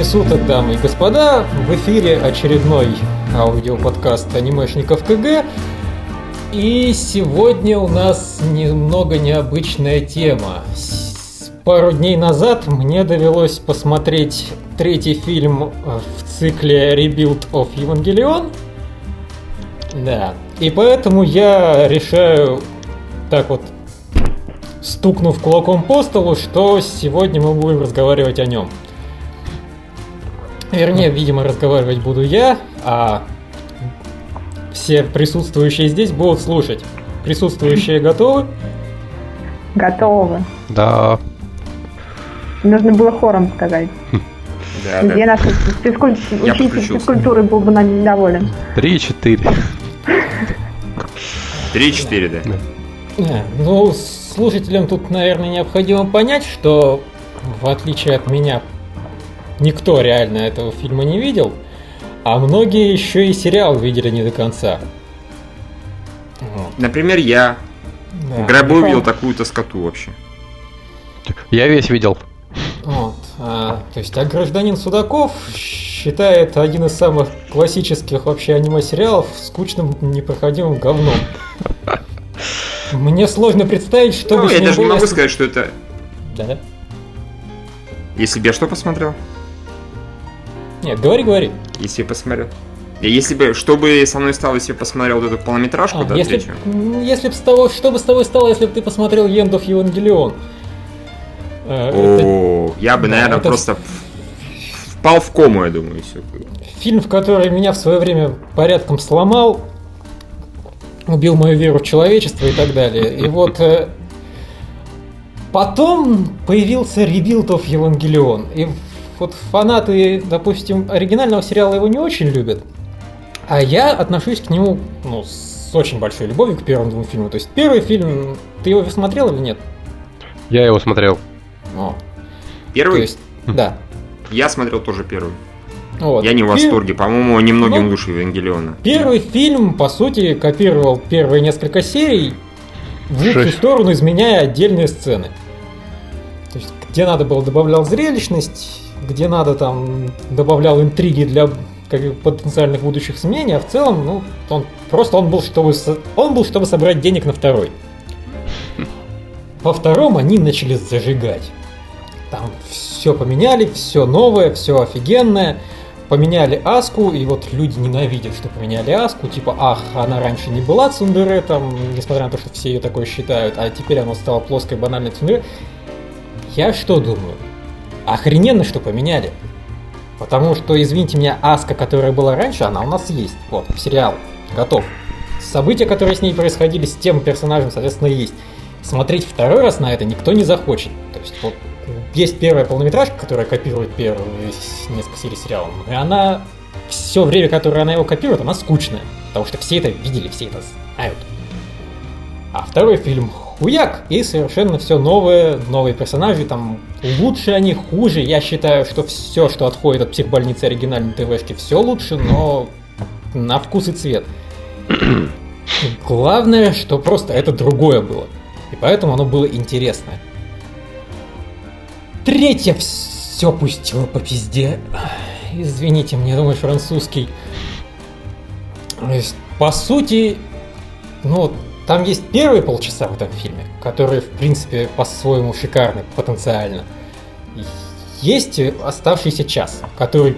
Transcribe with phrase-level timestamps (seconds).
[0.00, 1.44] Времени суток, дамы и господа!
[1.68, 2.88] В эфире очередной
[3.36, 5.44] аудиоподкаст анимешников КГ.
[6.54, 10.64] И сегодня у нас немного необычная тема.
[11.64, 14.48] Пару дней назад мне довелось посмотреть
[14.78, 18.50] третий фильм в цикле Rebuild of Evangelion.
[20.02, 20.32] Да.
[20.60, 22.62] И поэтому я решаю
[23.28, 23.60] так вот
[24.80, 28.70] стукнув кулаком по столу, что сегодня мы будем разговаривать о нем.
[30.72, 33.22] Вернее, видимо, разговаривать буду я, а
[34.72, 36.84] все присутствующие здесь будут слушать.
[37.24, 38.46] Присутствующие готовы?
[39.74, 40.42] Готовы.
[40.68, 41.18] Да.
[42.62, 43.88] Нужно было хором сказать.
[44.84, 45.32] Да, Где да.
[45.36, 45.40] наш
[45.82, 48.48] физкуль- учитель физкультуры был бы нам недоволен.
[48.74, 49.50] Три-четыре.
[51.74, 52.50] 3-4, да.
[53.22, 57.02] Не, Ну, слушателям тут, наверное, необходимо понять, что
[57.60, 58.62] в отличие от меня,
[59.60, 61.52] никто реально этого фильма не видел,
[62.24, 64.80] а многие еще и сериал видели не до конца.
[66.40, 67.56] Вот, Например, я
[68.12, 68.42] да.
[68.42, 70.10] в гробу видел такую-то скоту вообще.
[71.50, 72.16] Я весь видел.
[72.84, 79.94] Вот, а, то есть, а гражданин Судаков считает один из самых классических вообще аниме-сериалов скучным,
[80.00, 81.14] непроходимым говном.
[82.92, 85.44] Мне сложно представить, что Ну, бы с я ним даже не могу если- сказать, что
[85.44, 85.70] это...
[86.36, 86.58] Да.
[88.16, 89.14] Если бы я что посмотрел?
[90.82, 91.50] Нет, говори, говори.
[91.78, 92.46] Если я посмотрел.
[93.00, 96.04] И Если бы, что бы со мной стало, если я посмотрел вот эту полнометражку, А,
[96.04, 98.82] да, если, м, если бы с того, что бы с тобой стало, если бы ты
[98.82, 100.34] посмотрел Евангелион?
[101.66, 103.78] Э, это О, я бы, наверное, просто
[104.98, 106.20] впал в кому, я думаю, все.
[106.78, 109.60] фильм, в который меня в свое время порядком сломал,
[111.06, 113.18] убил мою веру в человечество и так далее.
[113.18, 113.88] И вот э,
[115.52, 118.46] потом появился Rebuild of Евангелион.
[118.54, 118.68] И
[119.20, 122.62] вот фанаты, допустим, оригинального сериала его не очень любят.
[123.48, 127.30] А я отношусь к нему ну, с очень большой любовью к первым двум фильмам.
[127.30, 129.58] То есть первый фильм, ты его смотрел или нет?
[130.48, 131.18] Я его смотрел.
[131.76, 131.94] О,
[132.72, 132.96] Первый?
[132.96, 133.76] То есть, да.
[134.30, 135.32] Я смотрел тоже первый.
[136.00, 136.24] Вот.
[136.24, 136.94] Я не в восторге.
[136.94, 138.76] По-моему, немногим Ну, лучше Евангелиона.
[138.82, 142.34] Первый фильм, по сути, копировал первые несколько серий
[143.10, 143.58] в лучшую Шесть.
[143.58, 145.26] сторону, изменяя отдельные сцены.
[146.52, 148.79] То есть, где надо было, добавлял зрелищность,
[149.10, 151.48] где надо, там, добавлял интриги для
[151.90, 155.74] как потенциальных будущих сменений, а в целом, ну, он просто он был, чтобы,
[156.16, 157.70] он был, чтобы собрать денег на второй.
[159.62, 161.50] Во втором они начали зажигать.
[162.30, 165.58] Там все поменяли, все новое, все офигенное.
[166.08, 169.28] Поменяли Аску, и вот люди ненавидят, что поменяли Аску.
[169.28, 173.04] Типа, ах, она раньше не была Цундере, там, несмотря на то, что все ее такой
[173.04, 175.44] считают, а теперь она стала плоской банальной Цундере.
[176.56, 177.34] Я что думаю?
[178.06, 179.32] Охрененно, что поменяли.
[180.18, 183.36] Потому что, извините меня, Аска, которая была раньше, она у нас есть.
[183.50, 184.14] Вот, сериал.
[184.54, 184.84] Готов.
[185.40, 188.34] События, которые с ней происходили, с тем персонажем, соответственно, есть.
[188.82, 190.90] Смотреть второй раз на это никто не захочет.
[191.12, 191.54] То есть, вот,
[192.14, 194.52] есть первая полнометражка, которая копирует первые
[194.90, 195.68] несколько серий сериала.
[195.88, 196.42] И она
[196.88, 199.02] все время, которое она его копирует, она скучная.
[199.28, 200.60] Потому что все это видели, все это
[200.96, 201.16] знают.
[202.52, 208.20] А второй фильм хуяк, и совершенно все новое, новые персонажи, там лучше они, хуже.
[208.20, 212.68] Я считаю, что все, что отходит от психбольницы оригинальной ТВшки, все лучше, но
[213.34, 214.24] на вкус и цвет.
[216.06, 218.26] Главное, что просто это другое было.
[218.72, 220.20] И поэтому оно было интересное.
[222.24, 224.78] Третье все пустило по пизде.
[225.52, 227.28] Извините, мне думаю, французский.
[229.58, 230.36] По сути,
[231.24, 231.52] ну,
[231.90, 236.84] там есть первые полчаса в этом фильме, которые, в принципе, по-своему шикарны потенциально.
[238.22, 240.36] Есть оставшийся час, который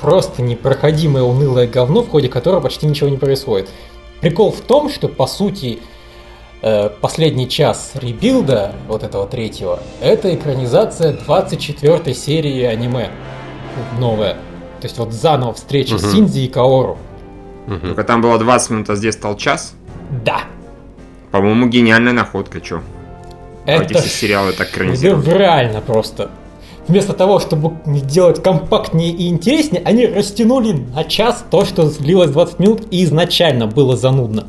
[0.00, 3.68] просто непроходимое унылое говно, в ходе которого почти ничего не происходит.
[4.20, 5.78] Прикол в том, что, по сути,
[6.62, 13.10] э, последний час ребилда, вот этого третьего, это экранизация 24 серии аниме.
[14.00, 14.32] Новая.
[14.80, 16.10] То есть вот заново встреча Мгм.
[16.10, 16.98] Синдзи и Каору.
[17.68, 17.86] Мгм.
[17.86, 19.74] Только там было 20 минут, а здесь стал час.
[20.24, 20.40] Да.
[21.30, 22.80] По-моему, гениальная находка, чё?
[23.66, 25.22] Это Эти все сериалы так экранизированы.
[25.24, 26.30] шедеврально просто.
[26.86, 32.58] Вместо того, чтобы делать компактнее и интереснее, они растянули на час то, что длилось 20
[32.60, 34.46] минут и изначально было занудно.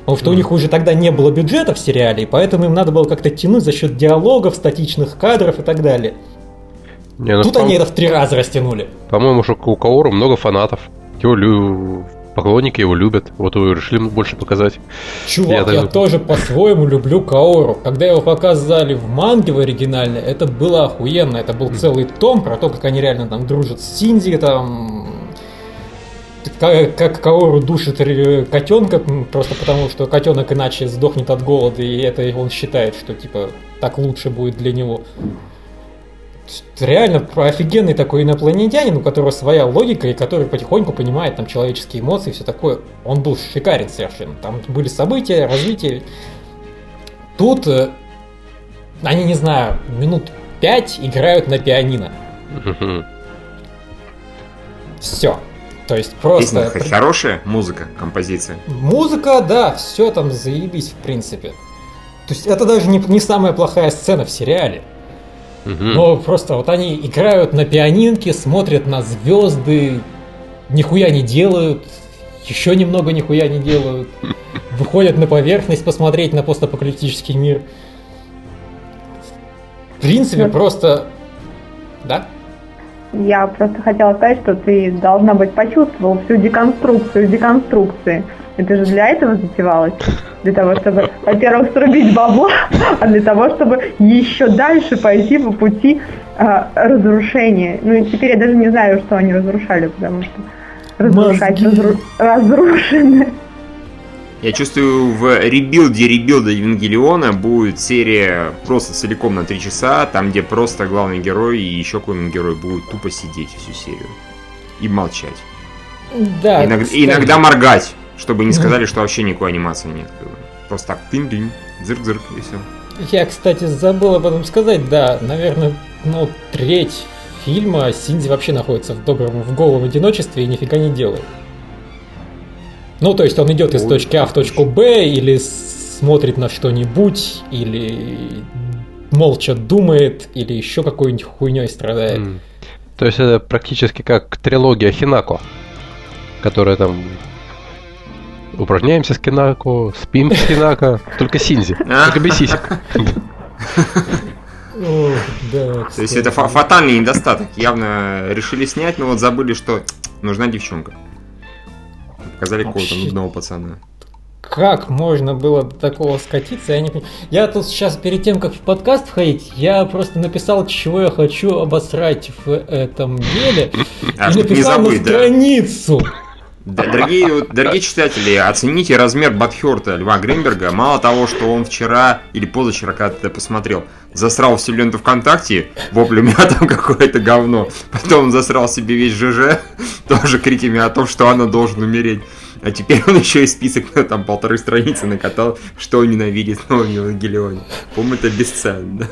[0.00, 2.92] Потому что у них уже тогда не было бюджета в сериале, и поэтому им надо
[2.92, 6.14] было как-то тянуть за счет диалогов, статичных кадров и так далее.
[7.18, 8.88] Не, ну, Тут по- они это в три раза растянули.
[9.08, 10.80] По-моему, что у Каору много фанатов.
[11.22, 12.04] Его лю-
[12.34, 13.32] поклонники его любят.
[13.38, 14.78] Вот его решили больше показать.
[15.26, 17.78] Чувак, я, я тоже по-своему люблю Каору.
[17.82, 21.36] Когда его показали в манге в оригинальной, это было охуенно.
[21.36, 25.08] Это был целый том про то, как они реально там дружат с Синди, там
[26.58, 27.98] как, как Каору душит
[28.50, 28.98] котенка,
[29.32, 33.50] просто потому что котенок иначе сдохнет от голода, и это он считает, что типа
[33.80, 35.02] так лучше будет для него.
[36.78, 42.30] Реально офигенный такой инопланетянин, у которого своя логика, и который потихоньку понимает там человеческие эмоции
[42.30, 42.80] и все такое.
[43.04, 44.34] Он был шикарен совершенно.
[44.36, 46.02] Там были события, развитие.
[47.36, 47.90] Тут э,
[49.02, 50.30] они, не знаю, минут
[50.60, 52.12] пять играют на пианино.
[55.00, 55.38] Все.
[55.86, 56.70] То есть просто...
[56.70, 58.56] Песня хорошая музыка, композиция.
[58.68, 61.48] Музыка, да, все там заебись, в принципе.
[62.28, 64.82] То есть это даже не, не самая плохая сцена в сериале.
[65.70, 65.84] Угу.
[65.84, 70.00] Но просто вот они играют на пианинке, смотрят на звезды,
[70.68, 71.84] нихуя не делают,
[72.46, 74.08] еще немного нихуя не делают,
[74.78, 77.62] выходят на поверхность посмотреть на постапокалиптический мир.
[79.98, 81.06] В принципе, просто...
[82.04, 82.26] Да?
[83.12, 88.24] Я просто хотела сказать, что ты должна быть почувствовал всю деконструкцию деконструкции.
[88.60, 89.94] Это же для этого затевалось.
[90.42, 92.50] Для того, чтобы, во-первых, срубить бабло,
[93.00, 96.00] а для того, чтобы еще дальше пойти по пути
[96.36, 97.78] э, разрушения.
[97.82, 100.40] Ну и теперь я даже не знаю, что они разрушали, потому что
[100.98, 101.96] разрушать разру...
[102.18, 103.28] разрушены.
[104.42, 110.42] Я чувствую, в ребилде ребилда Евангелиона будет серия просто целиком на 3 часа, там где
[110.42, 114.08] просто главный герой и еще какой-нибудь герой будут тупо сидеть всю серию
[114.80, 115.36] и молчать.
[116.42, 116.64] Да.
[116.64, 120.10] Иногда, иногда моргать, чтобы не сказали, что вообще никакой анимации нет.
[120.68, 121.50] Просто так тынь-дынь,
[121.82, 122.58] дзырк-дзырк и все.
[123.10, 125.72] Я, кстати, забыл об этом сказать, да, наверное,
[126.04, 127.06] ну, треть
[127.44, 131.24] фильма Синди вообще находится в добром, в голом одиночестве и нифига не делает.
[133.00, 137.42] Ну, то есть он идет из точки А в точку Б, или смотрит на что-нибудь,
[137.50, 138.44] или
[139.10, 142.18] молча думает, или еще какой-нибудь хуйней страдает.
[142.18, 142.38] Mm.
[142.98, 145.40] То есть это практически как трилогия Хинако,
[146.42, 147.02] которая там
[148.60, 152.78] упражняемся с Кинако, спим с Кинако, только Синзи, только без сисек.
[154.80, 157.48] То есть это фатальный недостаток.
[157.56, 159.82] Явно решили снять, но вот забыли, что
[160.22, 160.94] нужна девчонка.
[162.34, 163.78] Показали какого-то нудного пацана.
[164.40, 166.90] Как можно было до такого скатиться, я не.
[167.30, 171.58] Я тут сейчас, перед тем, как в подкаст входить, я просто написал, чего я хочу
[171.58, 173.70] обосрать в этом деле.
[174.18, 176.02] А, и написал на страницу.
[176.70, 180.70] Дорогие, дорогие читатели, оцените размер Батхерта Льва Гринберга.
[180.70, 183.84] Мало того, что он вчера или позавчера, когда ты посмотрел,
[184.14, 187.68] засрал всю ленту ВКонтакте, вопли, у меня там какое-то говно.
[187.90, 189.58] Потом он засрал себе весь ЖЖ,
[190.06, 192.20] тоже криками о том, что она должен умереть.
[192.62, 196.70] А теперь он еще и список, ну, там, полторы страницы накатал, что он ненавидит в
[196.70, 197.62] новом Евангелионе.
[197.96, 199.08] По-моему, это бесценно?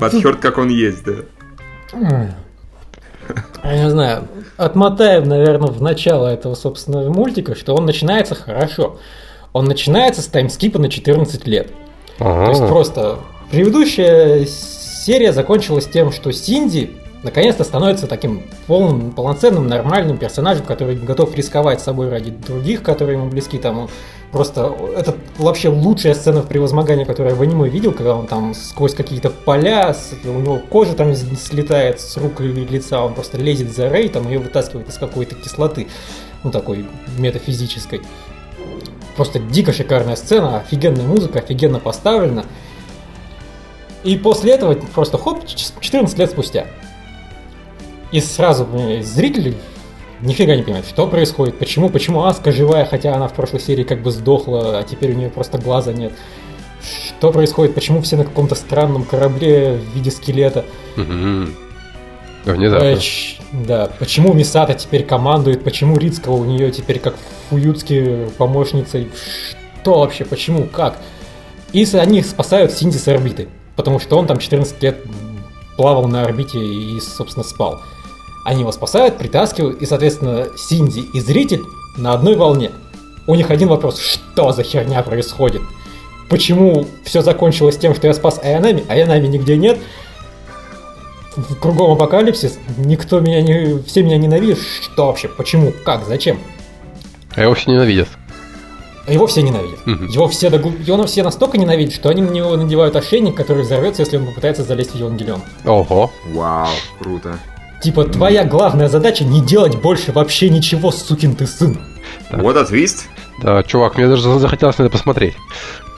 [0.00, 2.34] Батхерт, как он есть, да.
[3.64, 8.98] Я не знаю, отмотаем, наверное, в начало этого, собственно, мультика, что он начинается хорошо.
[9.52, 11.70] Он начинается с таймскипа на 14 лет.
[12.18, 12.46] А-а-а.
[12.46, 13.18] То есть просто
[13.50, 21.34] предыдущая серия закончилась тем, что Синди наконец-то становится таким полным, полноценным, нормальным персонажем, который готов
[21.34, 23.58] рисковать собой ради других, которые ему близки.
[23.58, 23.88] Там
[24.30, 28.54] просто это вообще лучшая сцена в превозмогании, которую я в аниме видел, когда он там
[28.54, 33.74] сквозь какие-то поля, у него кожа там слетает с рук и лица, он просто лезет
[33.74, 35.88] за Рей, там ее вытаскивает из какой-то кислоты,
[36.44, 38.02] ну такой метафизической.
[39.16, 42.44] Просто дико шикарная сцена, офигенная музыка, офигенно поставлена.
[44.04, 46.66] И после этого просто хоп, 14 лет спустя.
[48.12, 48.66] И сразу
[49.02, 49.54] зрители
[50.22, 54.02] нифига не понимают, что происходит, почему, почему Аска живая, хотя она в прошлой серии как
[54.02, 56.12] бы сдохла, а теперь у нее просто глаза нет.
[56.80, 60.64] Что происходит, почему все на каком-то странном корабле в виде скелета.
[62.44, 62.84] Внезапно.
[62.84, 62.98] Э,
[63.52, 67.14] да, почему Мисата теперь командует, почему Рицкого у нее теперь как
[67.50, 69.08] Фуюцки помощницей,
[69.82, 70.98] что вообще, почему, как.
[71.72, 75.02] И они спасают Синди с орбиты, потому что он там 14 лет
[75.76, 77.82] плавал на орбите и, собственно, спал.
[78.48, 81.64] Они его спасают, притаскивают, и, соответственно, Синди и зритель
[81.98, 82.70] на одной волне.
[83.26, 85.60] У них один вопрос, что за херня происходит?
[86.30, 89.78] Почему все закончилось тем, что я спас Айанами, а Айанами нигде нет?
[91.36, 93.82] В кругом апокалипсис, никто меня не...
[93.82, 94.60] Все меня ненавидят.
[94.80, 95.28] Что вообще?
[95.28, 95.74] Почему?
[95.84, 96.06] Как?
[96.06, 96.40] Зачем?
[97.34, 98.08] А его все ненавидят.
[99.06, 99.86] А его все ненавидят.
[99.86, 100.04] Угу.
[100.04, 100.70] Его, все догл...
[100.70, 104.62] его все настолько ненавидят, что они на него надевают ошейник, который взорвется, если он попытается
[104.62, 105.42] залезть в Евангелион.
[105.66, 106.10] Ого.
[106.32, 107.38] Вау, круто.
[107.80, 111.78] Типа, твоя главная задача не делать больше вообще ничего, сукин ты сын.
[112.30, 112.42] Так.
[112.42, 113.08] Вот отвист.
[113.42, 115.34] Да, чувак, мне даже захотелось на это посмотреть.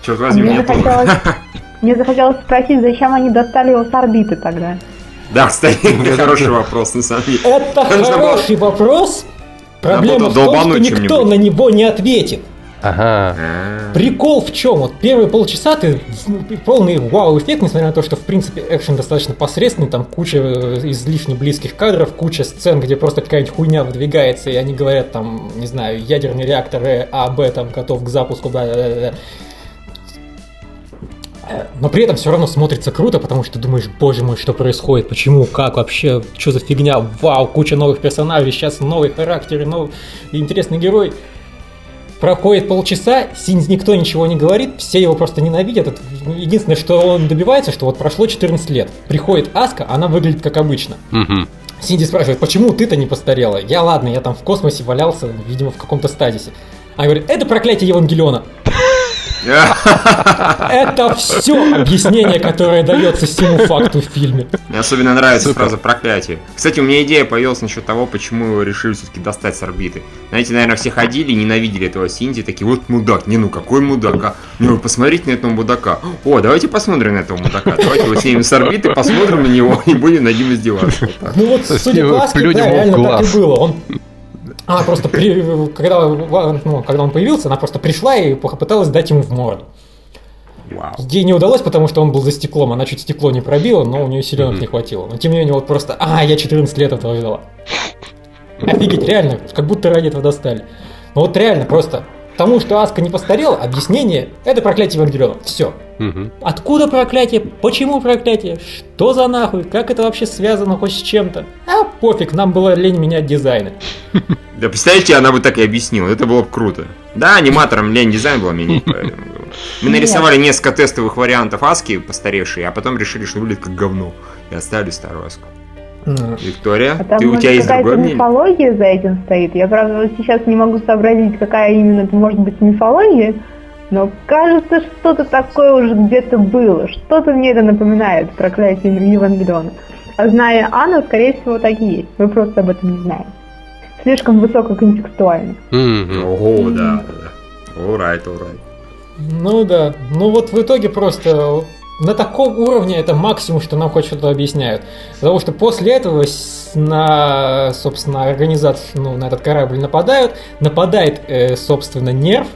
[0.04, 1.10] Черт возьми, Мне захотелось,
[1.82, 4.78] мне захотелось спросить, зачем они достали его с орбиты тогда.
[5.30, 7.38] Да, кстати, это хороший вопрос, на самом деле.
[7.44, 9.25] Это хороший вопрос.
[9.80, 12.40] Проблема в том, что никто на него не ответит.
[12.82, 13.37] Ага.
[13.38, 14.78] А, Прикол в чем?
[14.78, 16.00] Вот первые полчаса ты
[16.64, 21.34] полный вау-эффект, несмотря на то, что в принципе экшен достаточно посредственный, там куча э, излишне
[21.34, 26.02] близких кадров, куча сцен, где просто какая-нибудь хуйня выдвигается, и они говорят там, не знаю,
[26.02, 29.14] ядерный реактор э, А, Б там готов к запуску, да, да, да,
[31.80, 35.08] Но при этом все равно смотрится круто, потому что ты думаешь, боже мой, что происходит,
[35.08, 39.90] почему, как вообще, что за фигня, вау, куча новых персонажей, сейчас новый характер, новый
[40.32, 41.12] интересный герой.
[42.21, 45.89] Проходит полчаса, никто ничего не говорит, все его просто ненавидят.
[45.89, 46.00] Это
[46.37, 48.91] единственное, что он добивается, что вот прошло 14 лет.
[49.09, 50.97] Приходит Аска, она выглядит как обычно.
[51.81, 53.57] Синди спрашивает, почему ты-то не постарела?
[53.57, 56.50] Я ладно, я там в космосе валялся, видимо, в каком-то стазисе.
[56.97, 58.43] Она говорит, это проклятие Евангелиона.
[59.44, 64.47] Это все объяснение, которое дается всему факту в фильме.
[64.68, 65.62] Мне особенно нравится Супер.
[65.62, 66.38] фраза проклятие.
[66.54, 70.02] Кстати, у меня идея появилась насчет того, почему его решили все-таки достать с орбиты.
[70.30, 74.25] Знаете, наверное, все ходили и ненавидели этого Синди, такие, вот мудак, не ну какой мудак,
[74.25, 74.35] а?
[74.59, 76.00] Ну посмотрите на этого мудака.
[76.25, 77.76] О, давайте посмотрим на этого мудака.
[77.76, 81.09] Давайте вот снимем с орбиты, посмотрим на него и будем над ним издеваться.
[81.20, 81.37] Вот.
[81.37, 83.54] Ну вот, судя его по плюнем да, реально так и было.
[83.56, 83.76] Он...
[84.66, 85.69] Она просто, при...
[85.73, 89.64] когда, ну, когда он появился, она просто пришла и попыталась дать ему в морду.
[90.71, 90.95] Вау.
[90.99, 94.04] Ей не удалось, потому что он был за стеклом, она чуть стекло не пробила, но
[94.04, 94.61] у нее силенок Мгм.
[94.61, 95.07] не хватило.
[95.07, 97.40] Но тем не менее, вот просто, а, я 14 лет этого ждала.
[98.62, 100.66] Офигеть, реально, как будто ради этого достали.
[101.14, 102.04] Но вот реально, просто
[102.37, 105.37] тому, что Аска не постарела, объяснение– это проклятие Евангелиона.
[105.45, 105.73] Все.
[106.00, 106.30] Мгм.
[106.40, 107.40] Откуда проклятие?
[107.40, 108.59] Почему проклятие?
[108.97, 109.64] Что за нахуй?
[109.64, 111.45] Как это вообще связано хоть с чем-то?
[111.66, 113.73] А пофиг, нам было лень менять дизайны.
[114.61, 116.85] Да представляете, она бы так и объяснила, это было бы круто.
[117.14, 119.23] Да, аниматорам лень дизайн было менять, поэтому.
[119.80, 124.12] Мы нарисовали несколько тестовых вариантов Аски постаревшие, а потом решили, что выглядит как говно.
[124.50, 125.45] И оставили старую Аску.
[126.04, 128.14] М, Виктория, А там, ты, у может, тебя есть какая-то другое мнение?
[128.16, 129.54] мифология за этим стоит.
[129.54, 133.35] Я, правда, вот сейчас не могу сообразить, какая именно это может быть мифология,
[133.90, 136.88] но кажется, что-то такое уже где-то было.
[136.88, 139.73] Что-то мне это напоминает, проклятие Евангелиона.
[140.16, 142.09] А зная Анну, скорее всего, так и есть.
[142.18, 143.26] Вы просто об этом не знаете.
[144.02, 145.54] Слишком высококонтекстуально.
[145.70, 146.25] Мгм.
[146.25, 147.82] Ого, да, да.
[147.82, 148.59] Alright, alright.
[149.18, 151.64] Ну да, ну вот в итоге просто
[152.00, 154.82] на таком уровне это максимум, что нам хоть что-то объясняют.
[155.20, 156.25] Потому что после этого
[156.75, 162.47] на, собственно, организацию, ну, на этот корабль нападают, нападает, э, собственно, нерв.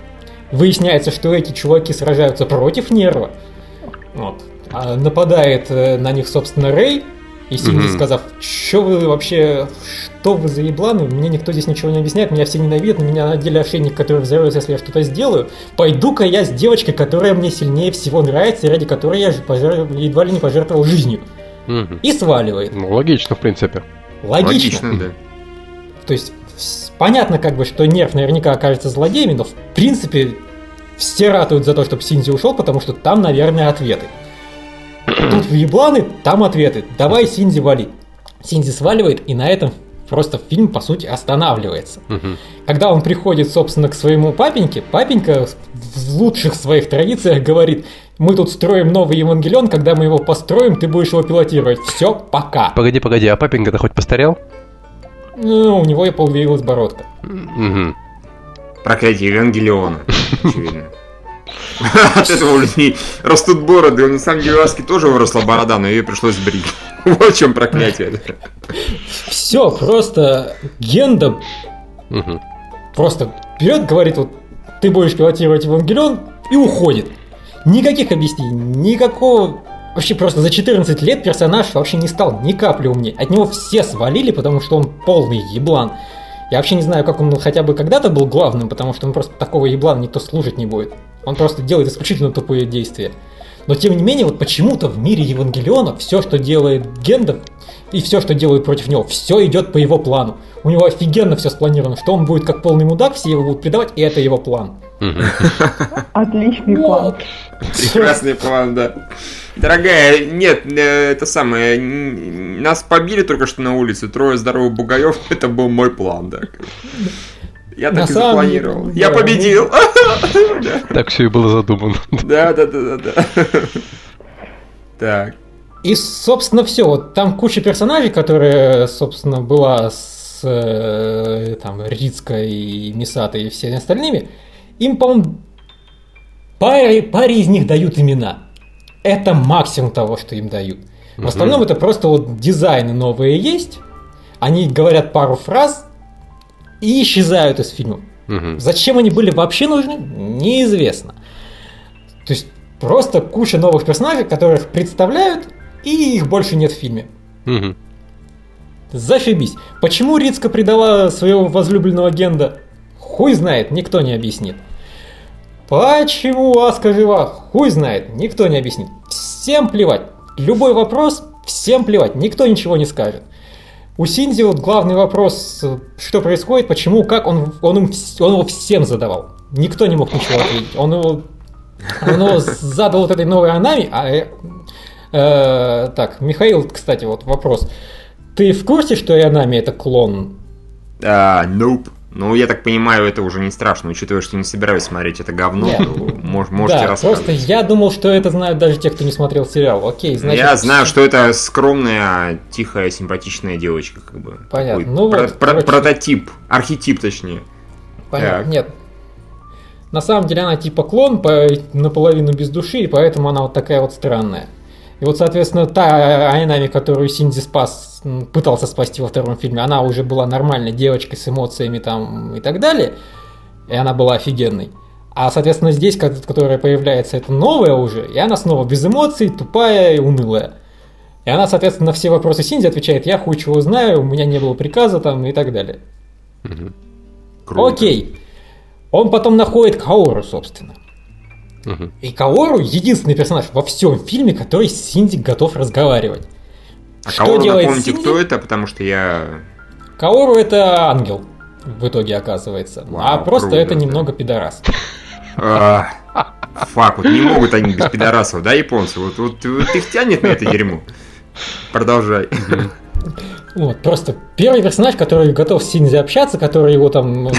[0.55, 3.31] Выясняется, что эти чуваки сражаются против нерва.
[4.15, 4.43] Вот.
[4.71, 7.05] А нападает э, на них, собственно, Рэй.
[7.51, 7.95] И Синди Мгм.
[7.95, 9.69] сказав, что вы вообще,
[10.23, 13.27] что вы за ебланы, мне никто здесь ничего не объясняет, меня все ненавидят, на меня
[13.29, 15.51] надели ошейник, который взорвется, если я что-то сделаю.
[15.77, 19.95] Пойду-ка я с девочкой, которая мне сильнее всего нравится, и ради которой я же пожер-
[19.95, 21.21] едва ли не пожертвовал жизнью.
[21.67, 22.01] Мгм.
[22.03, 22.75] И сваливает.
[22.75, 23.83] Ну, логично, в принципе.
[24.23, 24.89] Логично.
[24.89, 25.13] Логично, да.
[26.07, 26.33] То есть,
[26.97, 30.33] понятно как бы, что Нерв наверняка окажется злодеями, но в принципе
[30.97, 34.07] все ратуют за то, чтобы Синзи ушел, потому что там, наверное, ответы.
[35.07, 36.85] Тут ебланы, там ответы.
[36.99, 37.89] Давай, Синзи, вали.
[38.43, 39.73] Синзи сваливает, и на этом
[40.09, 42.01] просто фильм, по сути, останавливается.
[42.67, 47.87] Когда он приходит, собственно, к своему папеньке, папенька в лучших своих традициях говорит,
[48.19, 51.81] мы тут строим новый Евангелион, когда мы его построим, ты будешь его пилотировать.
[51.81, 52.71] Все, пока.
[52.71, 54.39] Погоди, погоди, а папенька-то хоть постарел?
[55.37, 57.05] Ну, у него и появилась бородка.
[57.23, 57.97] Мгм.
[58.85, 60.01] Проклятие Евангелиона,
[60.43, 60.85] очевидно.
[62.15, 64.07] От этого у людей растут бороды.
[64.07, 66.67] На самом деле у Аски тоже выросла борода, но ее пришлось брить.
[67.05, 68.21] Вот в чем проклятие.
[69.27, 71.37] Все, просто Генда
[72.95, 74.31] просто берет, говорит, вот
[74.81, 77.07] ты будешь пилотировать Евангелион и уходит.
[77.65, 79.63] Никаких объяснений, никакого...
[79.95, 83.15] Вообще просто за 14 лет персонаж вообще не стал ни капли умнее.
[83.17, 85.93] От него все свалили, потому что он полный еблан.
[86.55, 89.33] Я вообще не знаю, как он хотя бы когда-то был главным, потому что он просто
[89.37, 90.93] такого еблана никто служить не будет.
[91.25, 93.11] Он просто делает исключительно тупые действия.
[93.67, 97.41] Но тем не менее, вот почему-то в мире Евангелиона все, что делает Гендер,
[97.91, 100.37] и все, что делают против него, все идет по его плану.
[100.63, 103.89] У него офигенно все спланировано, что он будет как полный мудак, все его будут предавать,
[103.97, 104.77] и это его план.
[106.13, 107.17] Отличный план.
[107.61, 109.09] Прекрасный план, да.
[109.57, 115.49] Дорогая, нет, э, это самое, нас побили только что на улице, трое здоровых бугаев, это
[115.49, 116.41] был мой план, да.
[117.77, 118.91] Я так и запланировал.
[118.91, 119.71] Я победил.
[120.95, 121.97] Так все и было задумано.
[122.11, 123.25] Да, да, да, да, да.
[124.99, 125.35] Так.
[125.83, 126.85] И, собственно, все.
[126.85, 133.77] Вот там куча персонажей, которые, собственно, была с э, там, Рицкой и Мисатой и всеми
[133.77, 134.29] остальными.
[134.79, 135.37] Им, по-моему,
[136.59, 138.45] паре, паре из них дают имена.
[139.03, 140.79] Это максимум того, что им дают.
[141.17, 143.79] В остальном это просто вот дизайны новые есть.
[144.41, 145.87] Они говорят пару фраз
[146.81, 148.01] и исчезают из фильма.
[148.27, 148.59] Мгм.
[148.59, 151.15] Зачем они были вообще нужны, неизвестно.
[152.27, 152.47] То есть
[152.81, 155.49] просто куча новых персонажей, которых представляют,
[155.85, 157.07] и их больше нет в фильме.
[157.45, 157.77] Мгм.
[158.93, 159.55] Зашибись.
[159.81, 162.61] Почему Рицка предала своего возлюбленного Генда?
[163.15, 164.57] Хуй знает, никто не объяснит.
[165.69, 167.27] Почему Аска жива?
[167.27, 168.89] Хуй знает, никто не объяснит.
[169.09, 170.03] Всем плевать.
[170.37, 173.23] Любой вопрос, всем плевать, никто ничего не скажет.
[173.97, 175.65] У Синзи вот главный вопрос,
[175.97, 179.29] что происходит, почему, как, он, он, им он его всем задавал.
[179.53, 180.75] Никто не мог ничего ответить.
[180.77, 181.23] Он его,
[182.03, 184.09] он его задал вот этой новой Анами, а...
[184.09, 184.27] э,
[185.13, 187.71] э, так, Михаил, кстати, вот вопрос.
[188.35, 190.37] Ты в курсе, что Янами это клон?
[191.01, 191.91] А, nope.
[192.15, 195.67] Ну, я так понимаю, это уже не страшно, учитывая, что не собираюсь смотреть это говно,
[195.67, 195.79] Нет.
[195.79, 199.45] то мож- можете да, просто я думал, что это знают даже те, кто не смотрел
[199.45, 199.87] сериал.
[199.89, 200.39] Окей, значит...
[200.39, 204.39] Я знаю, что это скромная, тихая, симпатичная девочка, как бы.
[204.49, 204.85] Понятно.
[204.85, 205.67] Такой Ну про- вот, про- короче.
[205.67, 207.41] прототип, архетип, точнее.
[208.11, 208.39] Понятно.
[208.39, 208.47] Так.
[208.47, 208.69] Нет.
[209.91, 213.81] На самом деле она типа клон, по- наполовину без души, и поэтому она вот такая
[213.81, 214.47] вот странная.
[215.01, 220.03] И вот, соответственно, та Айнами, которую Синди спас, пытался спасти во втором фильме, она уже
[220.05, 222.95] была нормальной девочкой с эмоциями там и так далее,
[223.69, 224.71] и она была офигенной.
[225.15, 229.95] А, соответственно, здесь, ко- которая появляется, это новая уже, и она снова без эмоций, тупая
[229.95, 230.55] и унылая.
[231.25, 234.39] И она, соответственно, на все вопросы Синди отвечает, я хуй чего знаю, у меня не
[234.39, 235.79] было приказа там и так далее.
[236.43, 236.75] Мгм.
[237.45, 237.75] Круто.
[237.75, 238.17] Окей.
[238.91, 240.75] Он потом находит Каору, собственно.
[241.65, 241.93] Мгм.
[242.01, 246.27] И Каору единственный персонаж во всем фильме, который с Синди готов разговаривать.
[247.05, 248.03] А Что кого делает напомните, Синди?
[248.03, 249.41] кто это, потому что я...
[249.99, 251.25] Каору это ангел,
[251.65, 252.85] в итоге оказывается.
[252.89, 253.81] Вау, а просто круто, это да.
[253.81, 254.63] немного пидорас.
[255.37, 255.89] А,
[256.55, 259.01] Фак, вот не могут они без пидорасов, да, японцы?
[259.01, 260.81] Вот, вот, вот их тянет на это дерьмо.
[261.73, 262.29] Продолжай.
[263.55, 267.31] Вот, просто первый персонаж, который готов с Синди общаться, который его там ну,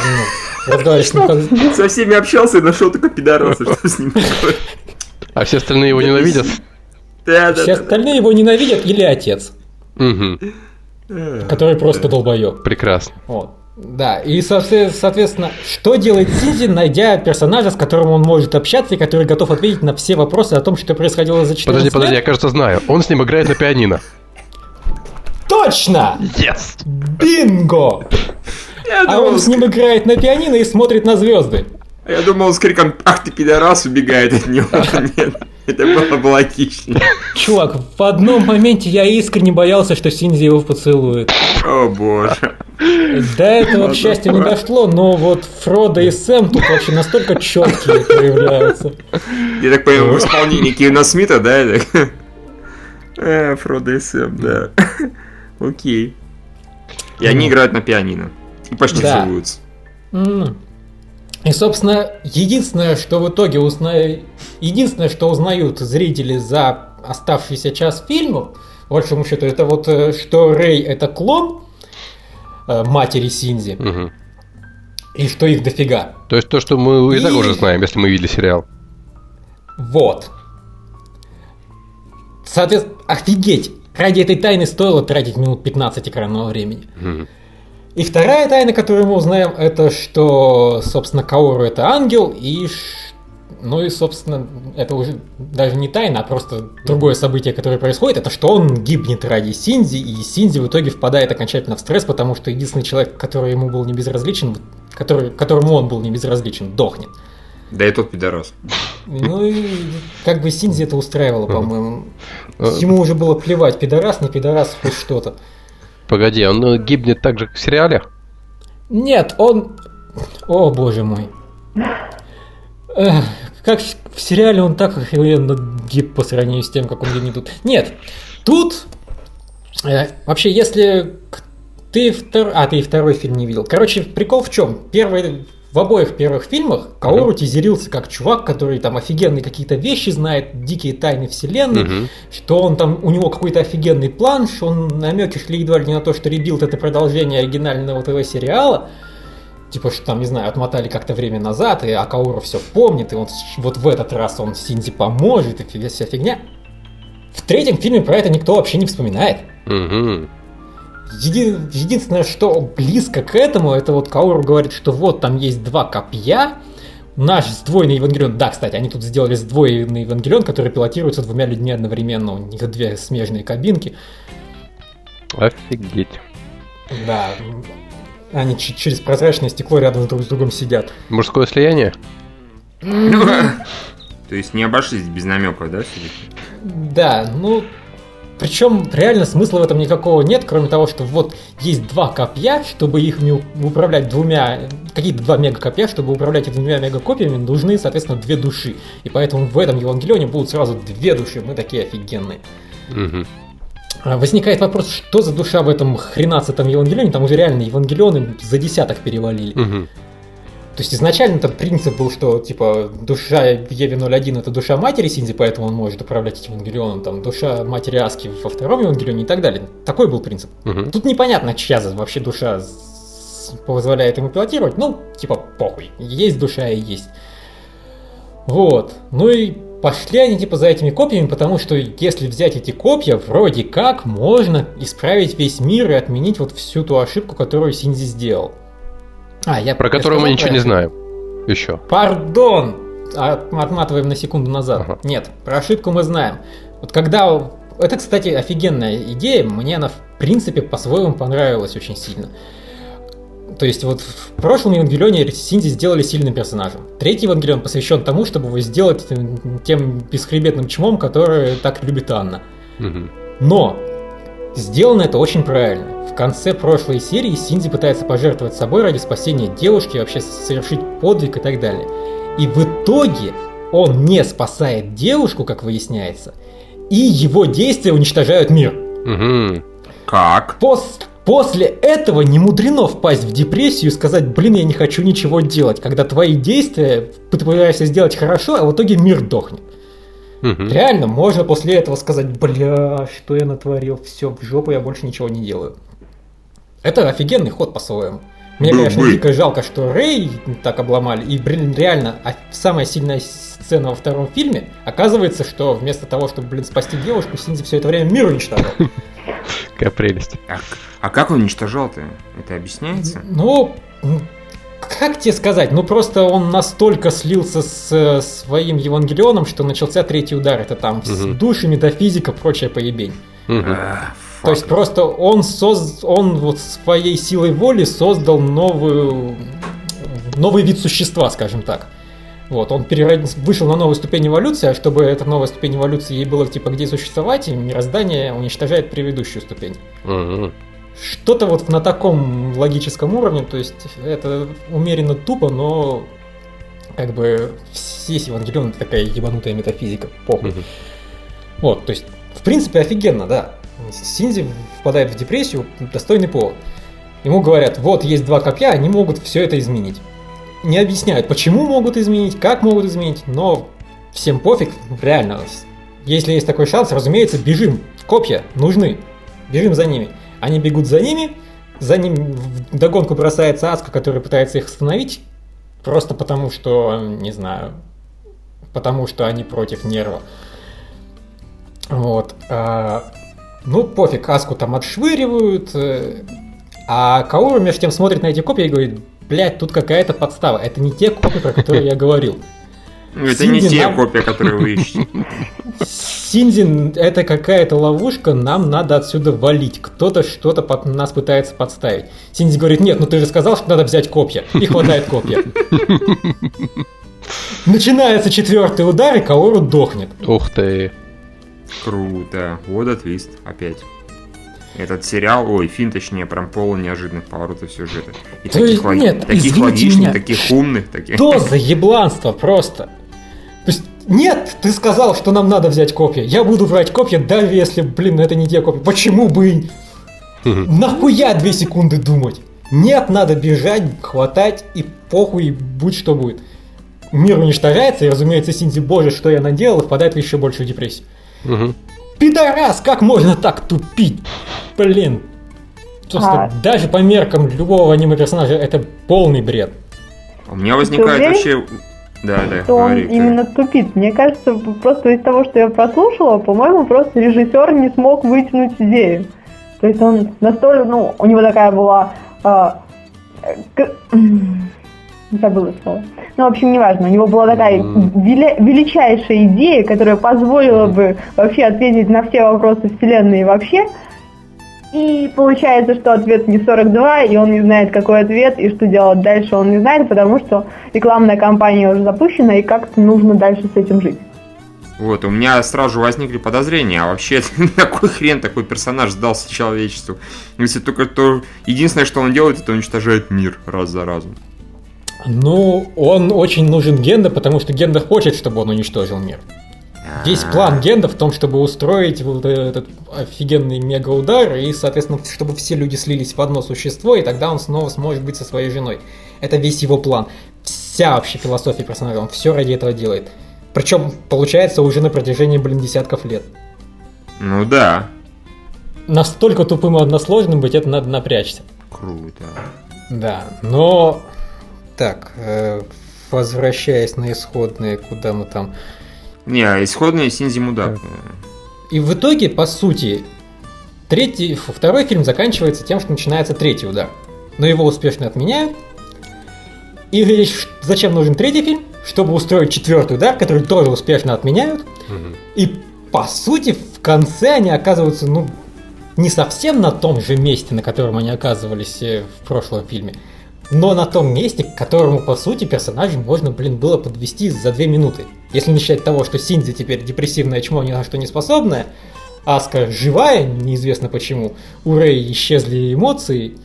[0.68, 4.14] разговаривает с ним как- Со всеми общался и нашел только пидораса, что с ним.
[5.34, 6.46] А все остальные его ненавидят?
[7.26, 9.52] Да, да, Все остальные его ненавидят или отец,
[9.98, 12.64] который просто долбоеб.
[12.64, 13.14] Прекрасно.
[13.28, 13.50] Вот.
[13.78, 18.98] Да, и соотве- соответственно, что делает Синди, найдя персонажа, с которым он может общаться и
[18.98, 22.22] который готов ответить на все вопросы о том, что происходило за 14 Подожди, подожди, я,
[22.22, 22.82] кажется, знаю.
[22.88, 24.00] Он с ним играет на пианино.
[25.64, 26.18] Точно!
[26.38, 26.76] Yes!
[26.86, 28.06] Бинго!
[28.86, 31.66] Я А думал, он с ним играет на пианино и смотрит на звезды.
[32.08, 34.68] я думал, он с криком «Ах ты пидорас!» убегает от него.
[35.18, 37.02] Нет, это было бы логичнее.
[37.36, 41.32] Чувак, в одном моменте я искренне боялся, что Синзи его поцелует.
[41.64, 42.56] О боже.
[43.38, 48.02] До этого, к счастью, не дошло, но вот Фродо и Сэм тут вообще настолько четкие
[48.02, 48.92] проявляются.
[49.64, 51.64] Я так понимаю, в исполнении Кевина Смита, да?
[53.18, 54.70] Э, Фродо и Сэм, да.
[55.60, 56.16] Окей.
[57.20, 58.32] И они играют на пианино.
[58.72, 59.22] И почти Да.
[59.24, 59.60] целуются.
[61.44, 64.24] И, собственно, единственное, что в итоге узнают,
[64.62, 66.70] единственное, что узнают зрители за
[67.08, 68.54] оставшийся час фильма,
[68.90, 71.62] по большому счету, это вот, э, что Рэй это клон
[72.68, 74.12] э, матери Синзи, Мгм.
[75.14, 76.14] и что их дофига.
[76.30, 78.66] То есть то, что мы и так И- уже знаем, если мы видели сериал.
[79.78, 80.32] Вот.
[82.46, 83.72] Соответственно, офигеть!
[83.98, 86.88] Ради этой тайны стоило тратить минут 15 экранного времени.
[87.00, 87.28] Мгм.
[87.96, 92.68] И вторая тайна, которую мы узнаем, это что, собственно, Каору это ангел, и
[93.62, 98.30] ну и, собственно, это уже даже не тайна, а просто другое событие, которое происходит, это
[98.30, 102.52] что он гибнет ради Синзи, и Синзи в итоге впадает окончательно в стресс, потому что
[102.52, 104.58] единственный человек, который ему был не безразличен,
[104.92, 107.10] который, которому он был не безразличен, дохнет.
[107.72, 108.54] Да и тот пидорас.
[109.08, 109.66] Ну и
[110.24, 112.06] как бы Синзи это устраивало, по-моему.
[112.60, 115.36] Э, Ему уже было плевать, пидорас, не пидорас, хоть что-то.
[116.08, 118.04] Погоди, он э, гибнет так же, как в сериале?
[118.90, 119.78] Нет, он...
[120.48, 121.28] О, боже мой.
[122.96, 123.26] Эх,
[123.64, 125.58] как в сериале он так охрененно
[125.90, 127.52] гиб по сравнению с тем, как он гибнет тут.
[127.64, 127.94] Нет,
[128.44, 128.86] тут...
[129.84, 131.18] э, вообще, если
[131.92, 132.52] ты втор...
[132.54, 133.64] А, ты и второй фильм не видел.
[133.64, 134.80] Короче, прикол в чем?
[134.92, 135.46] Первый...
[135.76, 140.94] В обоих первых фильмах Каору тизерился как чувак, который там офигенные какие-то вещи знает, дикие
[140.94, 142.10] тайны вселенной, Мгм.
[142.32, 145.94] что он там, у него какой-то офигенный план, что он намеки шли едва ли не
[145.94, 148.88] на то, что Ребилд это продолжение оригинального ТВ-сериала.
[149.70, 153.28] Типа, что там, не знаю, отмотали как-то время назад, и Акауру все помнит, и он
[153.58, 156.40] вот в этот раз он Синди поможет, и вся фигня.
[157.34, 159.40] В третьем фильме про это никто вообще не вспоминает.
[159.66, 160.30] Угу.
[161.22, 165.86] Еди- единственное, что близко к этому, это вот Кауру говорит, что вот там есть два
[165.86, 166.56] копья,
[167.16, 172.34] наш сдвоенный Евангелион, да, кстати, они тут сделали сдвоенный Евангелион, который пилотируется двумя людьми одновременно,
[172.34, 173.96] у них две смежные кабинки,
[175.38, 176.20] Офигеть.
[177.06, 177.30] да,
[178.34, 180.92] они ч- через прозрачное стекло рядом друг с другом сидят.
[181.10, 181.94] Мужское слияние?
[182.82, 186.36] То есть не обошлись без намеков, да, все-таки?
[186.64, 187.64] Да, ну,
[188.40, 193.02] причем реально смысла в этом никакого нет, кроме того, что вот есть два копья, чтобы
[193.02, 193.20] их
[193.64, 194.62] управлять двумя,
[194.94, 198.76] какие-то два мега копья, чтобы управлять двумя мега копьями, нужны, соответственно, две души.
[199.04, 202.40] И поэтому в этом Евангелионе будут сразу две души, мы такие офигенные.
[202.90, 203.26] Угу.
[204.18, 208.98] Возникает вопрос, что за душа в этом хренадцатом Евангелионе, там уже реально Евангелионы за десяток
[208.98, 209.60] перевалили.
[209.60, 209.88] Угу.
[210.76, 215.68] То есть изначально там принцип был, что типа душа Еве-01 это душа матери Синзи, поэтому
[215.68, 219.64] он может управлять этим Евангелионом, там душа матери Аски во втором Евангелионе и так далее.
[219.86, 220.50] Такой был принцип.
[220.66, 220.92] Угу.
[220.92, 222.62] Тут непонятно, чья вообще душа
[223.66, 225.92] позволяет ему пилотировать, ну, типа, похуй.
[225.98, 227.08] Есть душа и есть.
[228.48, 228.94] Вот.
[229.12, 233.64] Ну и пошли они типа за этими копьями, потому что если взять эти копья, вроде
[233.64, 238.52] как можно исправить весь мир и отменить вот всю ту ошибку, которую Синзи сделал.
[239.46, 240.92] А, я Про я которую мы ничего про не знаем.
[241.48, 241.78] Еще.
[241.90, 242.76] Пардон!
[243.16, 244.82] От- Отматываем на секунду назад.
[244.82, 245.00] Ага.
[245.04, 246.38] Нет, про ошибку мы знаем.
[246.82, 247.52] Вот когда...
[247.78, 249.44] Это, кстати, офигенная идея.
[249.44, 252.30] Мне она, в принципе, по-своему понравилась очень сильно.
[253.60, 256.82] То есть вот в прошлом Евангелионе Синди сделали сильным персонажем.
[257.00, 262.42] Третий Евангелион посвящен тому, чтобы его сделать тем- тем бесхребетным чмом, который так любит Анна.
[262.80, 263.10] Угу.
[263.42, 263.78] Но
[264.56, 266.08] сделано это очень правильно.
[266.08, 271.40] В конце прошлой серии Синди пытается пожертвовать собой ради спасения девушки, вообще совершить подвиг и
[271.40, 271.88] так далее.
[272.40, 273.34] И в итоге
[273.72, 276.34] он не спасает девушку, как выясняется,
[276.90, 278.74] и его действия уничтожают мир.
[278.74, 279.64] Угу.
[280.06, 280.58] Как?
[280.62, 285.42] Пос- после этого не мудрено впасть в депрессию и сказать, блин, я не хочу ничего
[285.42, 289.62] делать, когда твои действия ты пытаешься сделать хорошо, а в итоге мир дохнет.
[290.42, 290.64] Угу.
[290.64, 295.30] Реально, можно после этого сказать, бля, что я натворил, все, в жопу я больше ничего
[295.30, 295.78] не делаю.
[296.84, 298.22] Это офигенный ход по-своему.
[298.60, 299.12] Мне, Был конечно, бы.
[299.12, 300.32] дико жалко, что Рэй
[300.64, 301.26] так обломали.
[301.26, 306.48] И, блин, реально, а самая сильная сцена во втором фильме, оказывается, что вместо того, чтобы,
[306.48, 308.72] блин, спасти девушку, Синзи все это время мир уничтожал.
[309.74, 310.36] Какая прелесть.
[310.48, 310.60] А,
[311.02, 312.04] а как он уничтожал-то?
[312.40, 313.22] Это объясняется?
[313.26, 313.76] Ну,
[314.88, 320.36] как тебе сказать, ну просто он настолько слился с э, своим Евангелионом, что начался третий
[320.36, 320.60] удар.
[320.60, 321.38] Это там Мгм.
[321.38, 323.14] души, метафизика, прочая поебень.
[323.48, 326.00] А, То есть просто он соз...
[326.04, 329.36] он вот своей силой воли создал новую
[330.36, 331.88] новый вид существа, скажем так.
[332.50, 336.26] Вот, он перерод- вышел на новую ступень эволюции, а чтобы эта новая ступень эволюции ей
[336.26, 339.76] было типа где существовать, и мироздание уничтожает предыдущую ступень.
[340.04, 340.52] Мгм.
[341.02, 346.06] Что-то вот на таком логическом уровне, то есть это умеренно тупо, но
[346.96, 347.54] как бы
[348.08, 350.52] весь Евангелион это такая ебанутая метафизика, похуй.
[350.52, 350.64] Мгм.
[351.60, 353.56] Вот, то есть, в принципе, офигенно, да.
[353.92, 354.46] Синзи
[354.80, 356.56] впадает в депрессию, достойный повод.
[357.24, 360.00] Ему говорят, вот есть два копья, они могут все это изменить.
[360.64, 363.68] Не объясняют, почему могут изменить, как могут изменить, но
[364.14, 364.70] всем пофиг,
[365.02, 365.42] реально.
[366.06, 367.82] Если есть такой шанс, разумеется, бежим.
[368.08, 368.98] Копья нужны.
[369.52, 370.10] Бежим за ними.
[370.42, 371.36] Они бегут за ними,
[371.80, 375.22] за ним в догонку бросается Аска, которая пытается их остановить,
[375.84, 377.74] просто потому что, не знаю,
[378.74, 380.22] потому что они против нерва.
[381.90, 382.36] Вот.
[382.50, 383.12] а,
[383.66, 385.72] ну, пофиг, Аску там отшвыривают.
[385.74, 386.24] э,
[386.88, 390.58] А Кауру между тем смотрит на эти копии и говорит, блядь, тут какая-то подстава.
[390.58, 392.40] Это не те копии, про которые я говорил.
[393.16, 395.08] Ну, Это не Синди те нам- копии, которые вы ищете.
[395.86, 399.80] Синзин, это какая-то ловушка, нам надо отсюда валить.
[399.82, 402.06] Кто-то что-то под нас пытается подставить.
[402.34, 404.44] Синзи говорит, нет, ну ты же сказал, что надо взять копья.
[404.54, 405.44] И хватает копья.
[407.66, 410.10] Начинается четвертый удар, и Каору дохнет.
[410.28, 410.92] Ух ты.
[411.84, 412.60] Круто.
[412.68, 413.30] Вот твист.
[413.44, 413.78] Опять.
[414.78, 418.12] Этот сериал, ой, фильм, точнее, прям полон неожиданных поворотов сюжета.
[418.44, 420.12] И То таких, есть, лог- нет, таких извините логичных, меня.
[420.14, 421.16] таких умных, таких...
[421.16, 422.90] Что за ебланство просто?
[424.08, 426.24] Нет, ты сказал, что нам надо взять копья.
[426.24, 428.80] Я буду брать копья, даже если, блин, это не те копья.
[428.80, 429.66] Почему бы.
[430.44, 432.42] Нахуя две секунды думать?
[432.72, 436.40] Нет, надо бежать, хватать и похуй, будь что будет.
[437.12, 441.06] Мир уничтожается, и, разумеется, Синди, боже, что я наделал, и впадает в еще большую депрессию.
[441.44, 441.76] Мгм.
[442.20, 444.20] Пидорас, как можно так тупить?
[444.78, 445.22] Блин.
[446.10, 446.52] Просто А.
[446.64, 449.72] даже по меркам любого аниме-персонажа это полный бред.
[450.48, 451.66] У меня возникает вообще
[452.24, 453.16] Да, да, что он Виктор.
[453.16, 453.96] именно тупит.
[453.96, 459.26] Мне кажется, просто из того, что я прослушала, по-моему, просто режиссер не смог вытянуть идею.
[459.82, 462.14] То есть он настолько, ну, у него такая была...
[462.44, 462.70] э,
[463.76, 463.92] к-
[465.32, 466.04] Забыла слово.
[466.38, 467.08] Ну, в общем, неважно.
[467.08, 472.90] У него была такая веля- величайшая идея, которая позволила бы вообще ответить на все вопросы
[472.98, 473.86] Вселенной вообще.
[474.96, 479.22] И получается, что ответ не 42, и он не знает, какой ответ, и что делать
[479.22, 483.76] дальше он не знает, потому что рекламная кампания уже запущена, и как-то нужно дальше с
[483.76, 484.18] этим жить.
[484.98, 487.42] Вот, у меня сразу возникли подозрения, а вообще
[487.78, 490.16] на кой хрен такой персонаж сдался человечеству?
[490.58, 491.42] Если только то...
[491.66, 494.38] Единственное, что он делает, это уничтожает мир раз за разом.
[495.26, 499.40] Ну, он очень нужен Генда, потому что Генда хочет, чтобы он уничтожил мир.
[500.26, 505.56] Весь А, план Генда в том, чтобы устроить вот этот офигенный мега-удар, и, соответственно, чтобы
[505.56, 509.00] все люди слились в одно существо, и тогда он снова сможет быть со своей женой.
[509.42, 510.28] Это весь его план.
[510.64, 513.30] Вся вообще философия персонажа, он все ради этого делает.
[513.74, 516.44] Причем, получается, уже на протяжении, блин, десятков лет.
[517.40, 518.08] Ну да,
[519.08, 521.62] Настолько тупым и односложным быть, это надо напрячься.
[521.92, 522.44] круто.
[523.10, 524.22] Да, но...
[524.98, 525.82] Так, э,
[526.32, 528.74] возвращаясь на исходные, куда мы там...
[529.46, 530.98] Не, а исходный Синзи Мудак.
[531.92, 533.24] И в итоге, по сути,
[534.10, 537.10] третий, второй фильм заканчивается тем, что начинается третий удар.
[537.58, 538.74] Но его успешно отменяют.
[540.12, 540.48] И
[540.82, 541.84] зачем нужен третий фильм?
[542.06, 544.86] Чтобы устроить четвертый удар, который тоже успешно отменяют.
[545.10, 545.36] Мгм.
[545.56, 545.82] И
[546.12, 548.48] по сути, в конце они оказываются, ну,
[549.18, 553.16] не совсем на том же месте, на котором они оказывались э, в прошлом фильме,
[553.72, 557.88] но на том месте, к которому, по сути, персонажей можно, блин, было подвести за две
[557.88, 558.26] минуты.
[558.54, 561.88] Если не считать того, что Синдзи теперь депрессивное чмо, ни на что не способное,
[562.46, 566.58] Аска живая, неизвестно почему, у Рэй исчезли эмоции,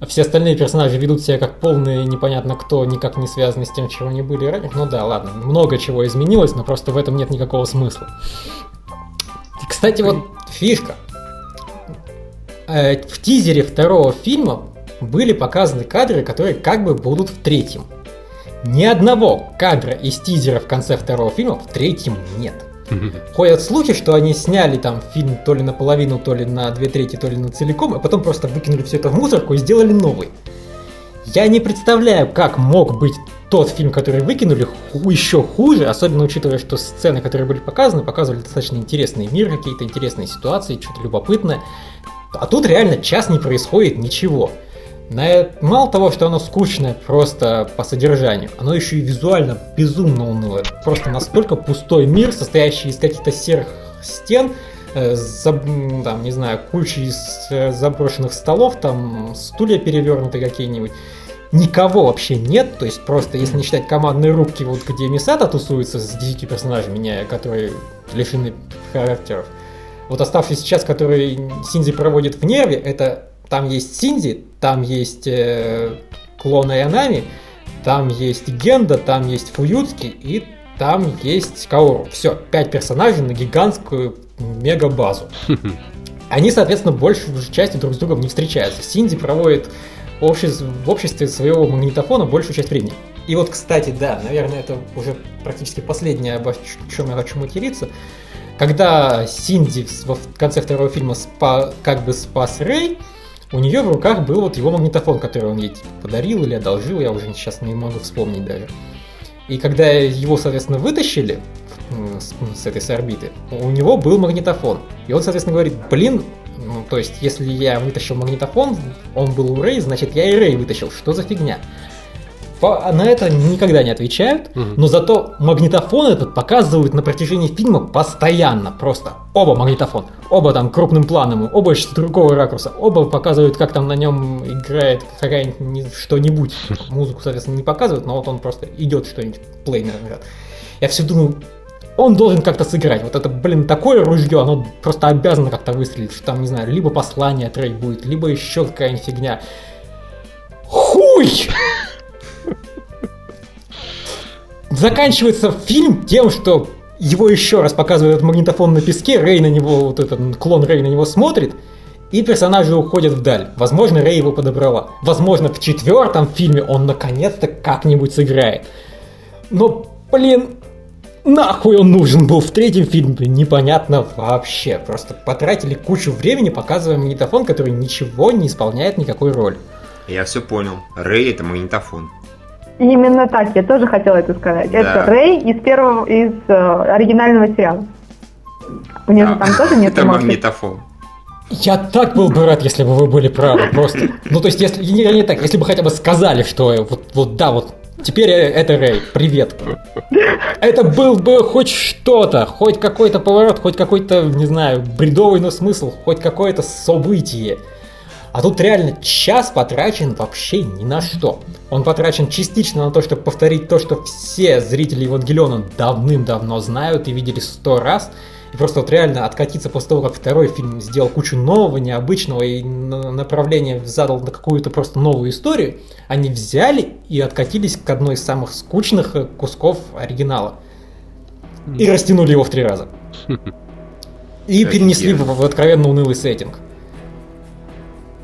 [0.00, 3.88] а все остальные персонажи ведут себя как полные непонятно кто, никак не связаны с тем,
[3.88, 4.72] чего они были ранее.
[4.74, 8.08] Ну да, ладно, много чего изменилось, но просто в этом нет никакого смысла.
[9.62, 10.16] И, кстати, вот
[10.50, 10.96] фишка.
[12.66, 14.71] Э, В тизере второго фильма
[15.02, 17.84] были показаны кадры, которые как бы будут в третьем.
[18.64, 22.54] Ни одного кадра из тизера в конце второго фильма в третьем нет.
[23.34, 27.16] Ходят слухи, что они сняли там фильм то ли наполовину, то ли на две трети,
[27.16, 30.28] то ли на целиком, а потом просто выкинули все это в мусорку и сделали новый.
[31.26, 33.14] Я не представляю, как мог быть
[33.48, 38.40] тот фильм, который выкинули, ху- еще хуже, особенно учитывая, что сцены, которые были показаны, показывали
[38.40, 41.60] достаточно интересный мир, какие-то интересные ситуации, что-то любопытное.
[42.32, 44.50] А тут реально час не происходит ничего.
[45.12, 50.28] На э- Мало того, что оно скучное просто по содержанию, оно еще и визуально безумно
[50.28, 50.64] унылое.
[50.84, 53.66] Просто настолько пустой мир, состоящий из каких-то серых
[54.02, 54.52] стен,
[54.94, 57.16] э, заб- там, не знаю, кучи из
[57.50, 60.92] э, заброшенных столов, там стулья перевернуты какие-нибудь.
[61.52, 66.00] Никого вообще нет, то есть просто, если не считать командные рубки, вот где Мисата тусуется
[66.00, 67.72] с 10 персонажами, которые
[68.14, 68.54] лишены
[68.94, 69.44] характеров.
[70.08, 71.38] Вот оставшийся час, который
[71.70, 75.96] Синзи проводит в нерве, это там есть Синзи, там есть э,
[76.38, 77.24] клон Аянами,
[77.84, 80.44] там есть Генда, там есть Фуюцки и
[80.78, 82.06] там есть Каору.
[82.12, 85.24] Все, пять персонажей на гигантскую мегабазу.
[86.30, 88.84] Они, соответственно, большую часть друг с другом не встречаются.
[88.84, 89.68] Синди проводит
[90.20, 92.92] в обществе, в обществе своего магнитофона большую часть времени.
[93.26, 96.54] И вот, кстати, да, наверное, это уже практически последнее, обо
[96.88, 97.88] чем я хочу материться.
[98.58, 102.96] Когда Синди в конце второго фильма спа- как бы спас Рэй,
[103.52, 107.00] у нее в руках был вот его магнитофон, который он ей типа, подарил или одолжил,
[107.00, 108.66] я уже сейчас не могу вспомнить даже.
[109.48, 111.38] И когда его, соответственно, вытащили
[112.18, 114.80] с, с этой с орбиты, у него был магнитофон.
[115.06, 116.24] И он, соответственно, говорит, блин,
[116.58, 118.76] ну, то есть, если я вытащил магнитофон,
[119.14, 120.90] он был у Рэй, значит, я и Рэй вытащил.
[120.90, 121.58] Что за фигня?
[122.62, 124.74] На это никогда не отвечают, Мгм.
[124.76, 129.14] но зато магнитофон этот показывают на протяжении фильма постоянно, просто.
[129.34, 133.94] Оба магнитофон, оба там крупным планом, оба с другого ракурса, оба показывают, как там на
[133.96, 136.54] нем играет какая-нибудь что-нибудь.
[136.90, 140.22] Музыку, соответственно, не показывают, но вот он просто идет что-нибудь, плей нажат.
[140.80, 141.34] Я все думаю,
[141.96, 143.02] он должен как-то сыграть.
[143.02, 146.90] Вот это, блин, такое ружье, оно просто обязано как-то выстрелить, что там, не знаю, либо
[146.90, 149.40] послание от Рэй будет, либо еще какая-нибудь фигня.
[150.68, 151.28] Хуй!
[154.72, 160.00] Заканчивается фильм тем, что его еще раз показывают магнитофон на песке, Рэй на него, вот
[160.00, 161.54] этот клон Рэй на него смотрит,
[162.10, 163.50] и персонажи уходят вдаль.
[163.56, 164.88] Возможно, Рэй его подобрала.
[165.02, 168.66] Возможно, в четвертом фильме он наконец-то как-нибудь сыграет.
[169.50, 170.56] Но, блин,
[171.24, 174.78] нахуй он нужен был в третьем фильме, непонятно вообще.
[174.78, 179.58] Просто потратили кучу времени, показывая магнитофон, который ничего не исполняет никакой роли.
[180.08, 180.78] Я все понял.
[180.96, 182.08] Рэй это магнитофон.
[182.78, 184.70] Именно так, я тоже хотела это сказать.
[184.70, 184.78] Да.
[184.78, 187.84] Это Рэй из первого, из э, оригинального сериала.
[189.06, 190.22] У нее же там тоже нет Это эмоций.
[190.22, 190.80] магнитофон.
[191.50, 194.08] Я так был бы рад, если бы вы были правы, просто.
[194.30, 197.36] Ну, то есть, если не, не так, если бы хотя бы сказали, что вот, вот
[197.36, 199.54] да, вот теперь это Рэй, привет.
[200.60, 205.92] Это был бы хоть что-то, хоть какой-то поворот, хоть какой-то, не знаю, бредовый, но смысл,
[206.04, 207.58] хоть какое-то событие.
[208.32, 211.40] А тут реально час потрачен вообще ни на что.
[211.70, 217.12] Он потрачен частично на то, чтобы повторить то, что все зрители Евангелиона давным-давно знают и
[217.12, 218.10] видели сто раз.
[218.54, 222.62] И просто вот реально откатиться после того, как второй фильм сделал кучу нового, необычного и
[222.62, 228.22] на- направление задал на какую-то просто новую историю, они взяли и откатились к одной из
[228.22, 230.54] самых скучных э, кусков оригинала.
[231.78, 232.88] И растянули его в три раза.
[234.46, 236.58] И перенесли в, в откровенно унылый сеттинг.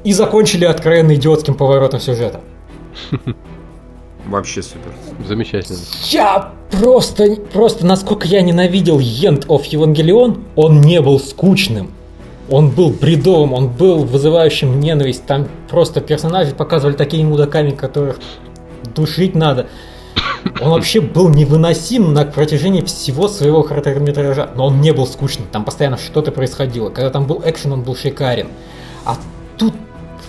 [0.04, 2.40] И закончили откровенно идиотским поворотом сюжета.
[4.26, 4.92] Вообще супер.
[5.26, 5.78] Замечательно.
[6.10, 11.92] Я просто, просто, насколько я ненавидел End of Evangelion, он не был скучным.
[12.50, 15.24] Он был бредовым, он был вызывающим ненависть.
[15.26, 18.18] Там просто персонажи показывали такими мудаками, которых
[18.94, 19.66] душить надо.
[20.60, 25.64] Он вообще был невыносим на протяжении всего своего хронометража, но он не был скучным, там
[25.64, 26.90] постоянно что-то происходило.
[26.90, 28.48] Когда там был экшен, он был шикарен.
[29.04, 29.16] А
[29.56, 29.74] тут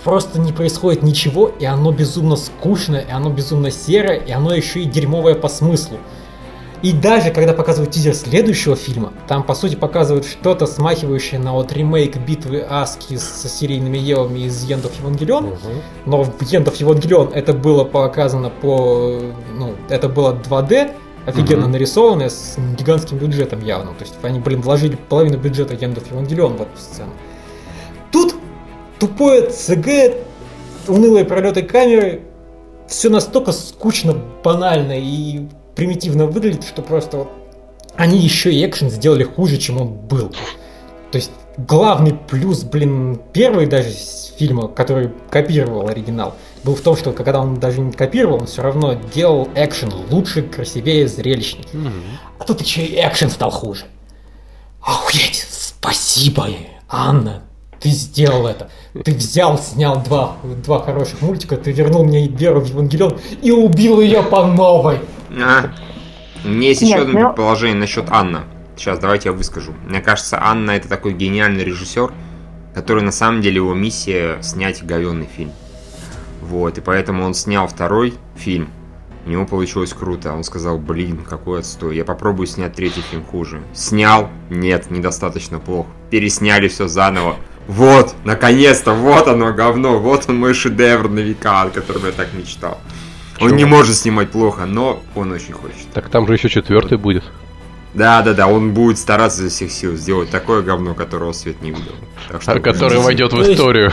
[0.04, 4.80] просто не происходит ничего, и оно безумно скучное, и оно безумно серое, и оно еще
[4.80, 5.98] и дерьмовое по смыслу.
[6.82, 11.72] И даже когда показывают тизер следующего фильма, там по сути показывают что-то смахивающее на вот
[11.72, 15.58] ремейк битвы Аски с серийными Евами из End of Evangelion,
[16.06, 19.20] но в End of Evangelion это было показано по...
[19.54, 20.92] Ну, это было 2D,
[21.26, 21.72] офигенно Мгм.
[21.72, 23.92] нарисованное, с гигантским бюджетом явно.
[23.92, 27.12] То есть они, блин, вложили половину бюджета End of Evangelion в эту сцену.
[28.10, 28.34] Тут
[29.00, 30.16] тупое ЦГ,
[30.86, 32.22] унылые пролеты камеры,
[32.86, 37.30] все настолько скучно, банально и примитивно выглядит, что просто вот
[37.96, 40.30] они еще и экшен сделали хуже, чем он был.
[41.10, 43.90] То есть главный плюс, блин, первый даже
[44.38, 48.62] фильма, который копировал оригинал, был в том, что когда он даже не копировал, он все
[48.62, 51.66] равно делал экшен лучше, красивее, зрелищнее.
[51.72, 52.02] Мгм.
[52.38, 53.84] А тут еще и экшен стал хуже.
[54.82, 56.48] Охуеть, спасибо,
[56.88, 57.42] Анна,
[57.80, 58.70] ты сделал это.
[59.04, 64.00] Ты взял, снял два, два хороших мультика, ты вернул мне веру в Евангелион и убил
[64.00, 64.98] ее по новой.
[65.30, 65.70] А,
[66.44, 68.44] у меня есть еще Нет, одно ну- предположение насчет Анна.
[68.76, 69.72] Сейчас, давайте я выскажу.
[69.86, 72.12] Мне кажется, Анна это такой гениальный режиссер,
[72.74, 75.52] который на самом деле его миссия снять говенный фильм.
[76.42, 78.70] Вот, и поэтому он снял второй фильм.
[79.26, 80.32] У него получилось круто.
[80.32, 81.94] Он сказал, блин, какой отстой.
[81.96, 83.60] Я попробую снять третий фильм хуже.
[83.74, 84.30] Снял?
[84.48, 85.90] Нет, недостаточно плохо.
[86.08, 87.36] Пересняли все заново.
[87.70, 92.32] Вот, наконец-то, вот оно говно, вот он мой шедевр на века, о котором я так
[92.32, 92.78] мечтал.
[93.40, 93.58] Он Чего?
[93.58, 95.86] не может снимать плохо, но он очень хочет.
[95.94, 97.22] Так там же еще четвертый будет.
[97.94, 101.70] Да, да, да, он будет стараться изо всех сил сделать такое говно, которого свет не
[101.70, 101.92] видел.
[102.28, 103.92] Так что- Который войдет в историю.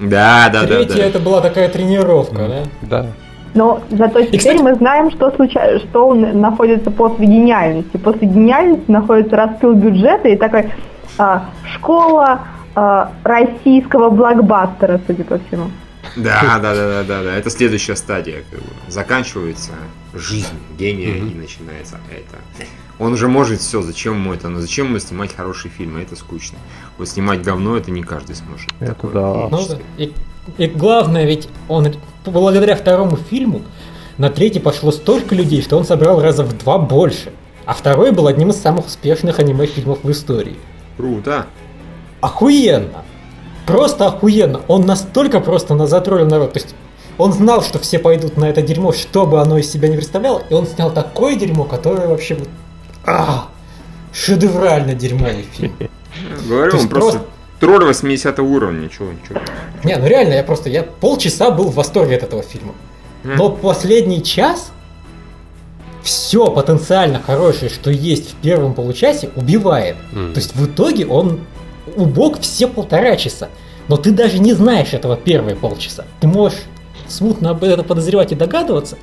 [0.00, 1.04] Да, да, да, Третья да.
[1.04, 2.62] это была такая тренировка, да?
[2.82, 3.06] Да.
[3.54, 5.78] Но зато теперь кстати- мы знаем, что, случа...
[5.78, 7.96] что он находится после гениальности.
[7.96, 10.72] После гениальности находится распил бюджета и такой
[11.16, 11.44] а,
[11.76, 12.40] школа
[12.74, 15.70] а, российского блокбастера, судя по всему.
[16.16, 17.36] Да, да, да, да, да, да.
[17.36, 18.42] Это следующая стадия.
[18.50, 18.66] Как бы.
[18.88, 19.72] Заканчивается
[20.12, 22.66] жизнь гения и начинается это.
[22.98, 24.48] Он уже может все, зачем ему это?
[24.48, 26.02] Но зачем ему снимать хорошие фильмы?
[26.02, 26.58] Это скучно.
[26.98, 28.68] Вот снимать говно это не каждый сможет.
[28.78, 29.48] Это Такое да.
[29.50, 29.60] Ну,
[29.96, 30.12] и,
[30.58, 31.88] и главное, ведь он
[32.24, 33.62] благодаря второму фильму
[34.16, 37.32] на третий пошло столько людей, что он собрал раза в два больше.
[37.66, 40.56] А второй был одним из самых успешных аниме-фильмов в истории.
[40.96, 41.46] Круто.
[42.24, 43.04] Охуенно!
[43.66, 44.62] Просто охуенно!
[44.66, 46.54] Он настолько просто на затроллил народ.
[46.54, 46.74] То есть
[47.18, 50.42] он знал, что все пойдут на это дерьмо, что бы оно из себя не представляло,
[50.48, 52.48] и он снял такое дерьмо, которое вообще вот...
[53.04, 53.48] А,
[54.14, 55.76] шедеврально дерьмовый фильм.
[56.48, 57.26] Говорю, он просто
[57.60, 58.86] тролль 80 уровня.
[58.86, 59.40] Ничего, ничего.
[59.82, 62.72] Не, ну реально, я просто, я полчаса был в восторге от этого фильма.
[63.22, 64.72] Но последний час
[66.02, 69.96] все потенциально хорошее, что есть в первом получасе, убивает.
[70.12, 71.40] То есть в итоге он
[71.96, 73.48] убог все полтора часа.
[73.88, 76.04] Но ты даже не знаешь этого первые полчаса.
[76.20, 76.60] Ты можешь
[77.06, 78.96] смутно об этом подозревать и догадываться,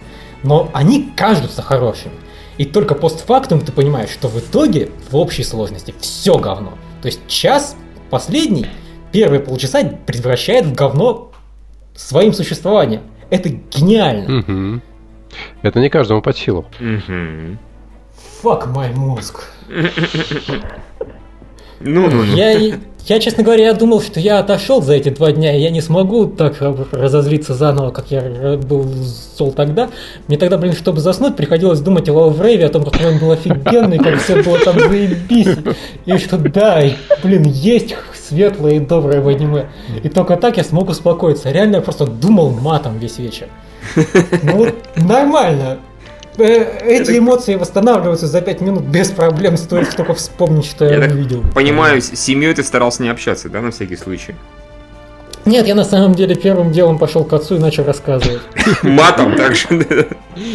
[0.44, 2.14] но они кажутся хорошими.
[2.58, 6.74] И только постфактум ты понимаешь, что в итоге в общей сложности все говно.
[7.02, 7.76] То есть час
[8.10, 8.68] последний,
[9.12, 11.32] первые полчаса превращает в говно
[11.96, 13.02] своим существованием.
[13.30, 14.30] Это гениально.
[14.30, 14.82] Мгм.
[15.62, 16.66] Это не каждому под силу.
[16.80, 17.58] Мгм.
[18.44, 19.46] Fuck мой мозг.
[21.84, 22.36] Ну, ну, ну.
[22.36, 22.52] Я,
[23.08, 25.82] я, честно говоря, я думал, что я отошел за эти два дня, и я не
[25.82, 26.62] смогу так
[26.92, 28.84] разозлиться заново, как я был
[29.38, 29.90] зол тогда.
[30.28, 33.32] Мне тогда, блин, чтобы заснуть, приходилось думать о Лав Рейве, о том, какой он был
[33.32, 35.58] офигенный, как все было там заебись.
[36.06, 39.70] И что да, и, блин, есть светлое и доброе в аниме.
[40.04, 41.52] И только так я смог успокоиться.
[41.52, 43.48] Реально я просто думал матом весь вечер.
[44.44, 45.80] Ну нормально.
[46.38, 51.44] Э, эти эмоции восстанавливаются за 5 минут без проблем, стоит только вспомнить, что я, увидел.
[51.54, 54.36] понимаю, с семьей ты старался не общаться, да, на всякий случай?
[55.46, 58.42] Нет, я на самом деле первым делом пошел к отцу и начал рассказывать.
[58.84, 59.66] Матом так же.
[59.72, 60.06] да.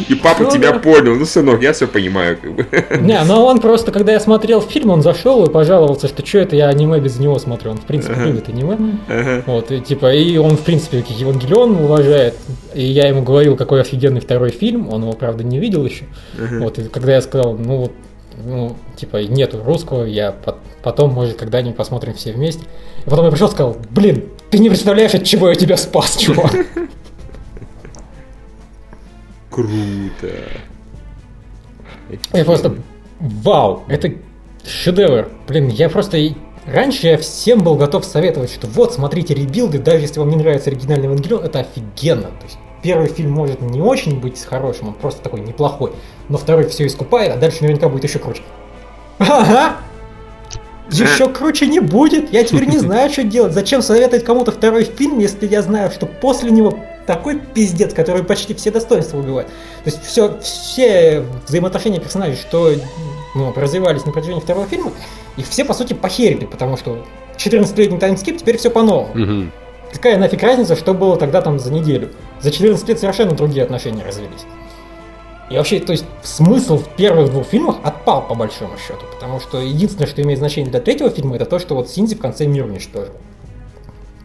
[0.08, 0.78] И папа Ну тебя да.
[0.78, 1.14] понял.
[1.16, 2.66] Ну, сынок, я все понимаю, как бы.
[3.00, 6.56] Не, но он просто, когда я смотрел фильм, он зашел и пожаловался, что что это
[6.56, 7.72] я аниме без него смотрю.
[7.72, 8.24] Он, в принципе, Ага.
[8.26, 8.76] любит аниме.
[9.08, 9.42] Ага.
[9.46, 12.34] Вот, и, типа, и он, в принципе, Евангелион уважает.
[12.74, 14.88] И я ему говорил, какой офигенный второй фильм.
[14.92, 16.04] Он его, правда, не видел еще.
[16.40, 16.58] Ага.
[16.60, 17.92] Вот, и когда я сказал, ну вот,
[18.44, 22.62] ну, типа, нету русского, я пот- потом, может, когда-нибудь посмотрим все вместе.
[23.04, 26.16] И потом я пришел и сказал, блин, ты не представляешь, от чего я тебя спас,
[26.18, 26.52] чувак.
[29.50, 30.30] Круто.
[32.32, 32.76] Я просто,
[33.18, 34.12] вау, это
[34.64, 35.28] шедевр.
[35.48, 36.18] Блин, я просто...
[36.66, 40.68] Раньше я всем был готов советовать, что вот, смотрите ребилды, даже если вам не нравится
[40.68, 42.24] оригинальный Евангелион, это офигенно.
[42.24, 45.92] То есть первый фильм может не очень быть хорошим, он просто такой неплохой,
[46.28, 48.42] но второй все искупает, а дальше наверняка будет еще круче.
[49.18, 49.76] Ага!
[50.90, 52.32] Еще круче не будет.
[52.32, 53.52] Я теперь не знаю, что делать.
[53.52, 58.54] Зачем советовать кому-то второй фильм, если я знаю, что после него такой пиздец, который почти
[58.54, 59.46] все достоинства убивает.
[59.84, 62.72] То есть все, все взаимоотношения персонажей, что
[63.34, 64.92] ну, развивались на протяжении второго фильма,
[65.36, 67.04] их все, по сути, похерили, потому что
[67.36, 69.50] 14-летний таймскип теперь все по-новому.
[69.92, 72.10] Какая нафиг разница, что было тогда там за неделю?
[72.40, 74.44] За 14 лет совершенно другие отношения развились.
[75.50, 79.60] И вообще, то есть, смысл в первых двух фильмах отпал по большому счету, потому что
[79.60, 82.64] единственное, что имеет значение для третьего фильма, это то, что вот Синзи в конце мир
[82.64, 83.14] уничтожил.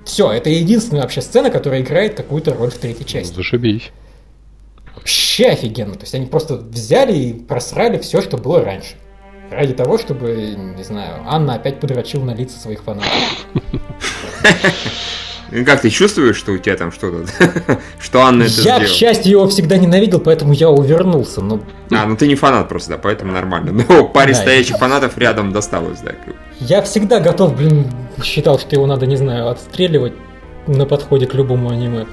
[0.03, 3.35] Все, это единственная вообще сцена, которая играет какую-то роль в третьей части.
[3.35, 3.91] Зашибись.
[4.95, 5.93] Вообще офигенно.
[5.93, 8.95] То есть они просто взяли и просрали все, что было раньше.
[9.51, 13.11] Ради того, чтобы, не знаю, Анна опять подрочила на лица своих фанатов.
[15.51, 17.25] Ну, Как ты чувствуешь, что у тебя там что-то,
[17.99, 18.85] что Анна это я, к сделала?
[18.87, 21.41] счастью, его всегда ненавидел, поэтому я увернулся.
[21.41, 21.59] Но
[21.91, 23.71] А, ну ты не фанат просто, да, поэтому нормально.
[23.89, 24.39] Но паре Да.
[24.39, 26.13] стоячих фанатов рядом досталось, да.
[26.59, 27.85] Я всегда готов, блин,
[28.23, 30.13] считал, что его надо, не знаю, отстреливать
[30.67, 32.05] на подходе к любому аниме.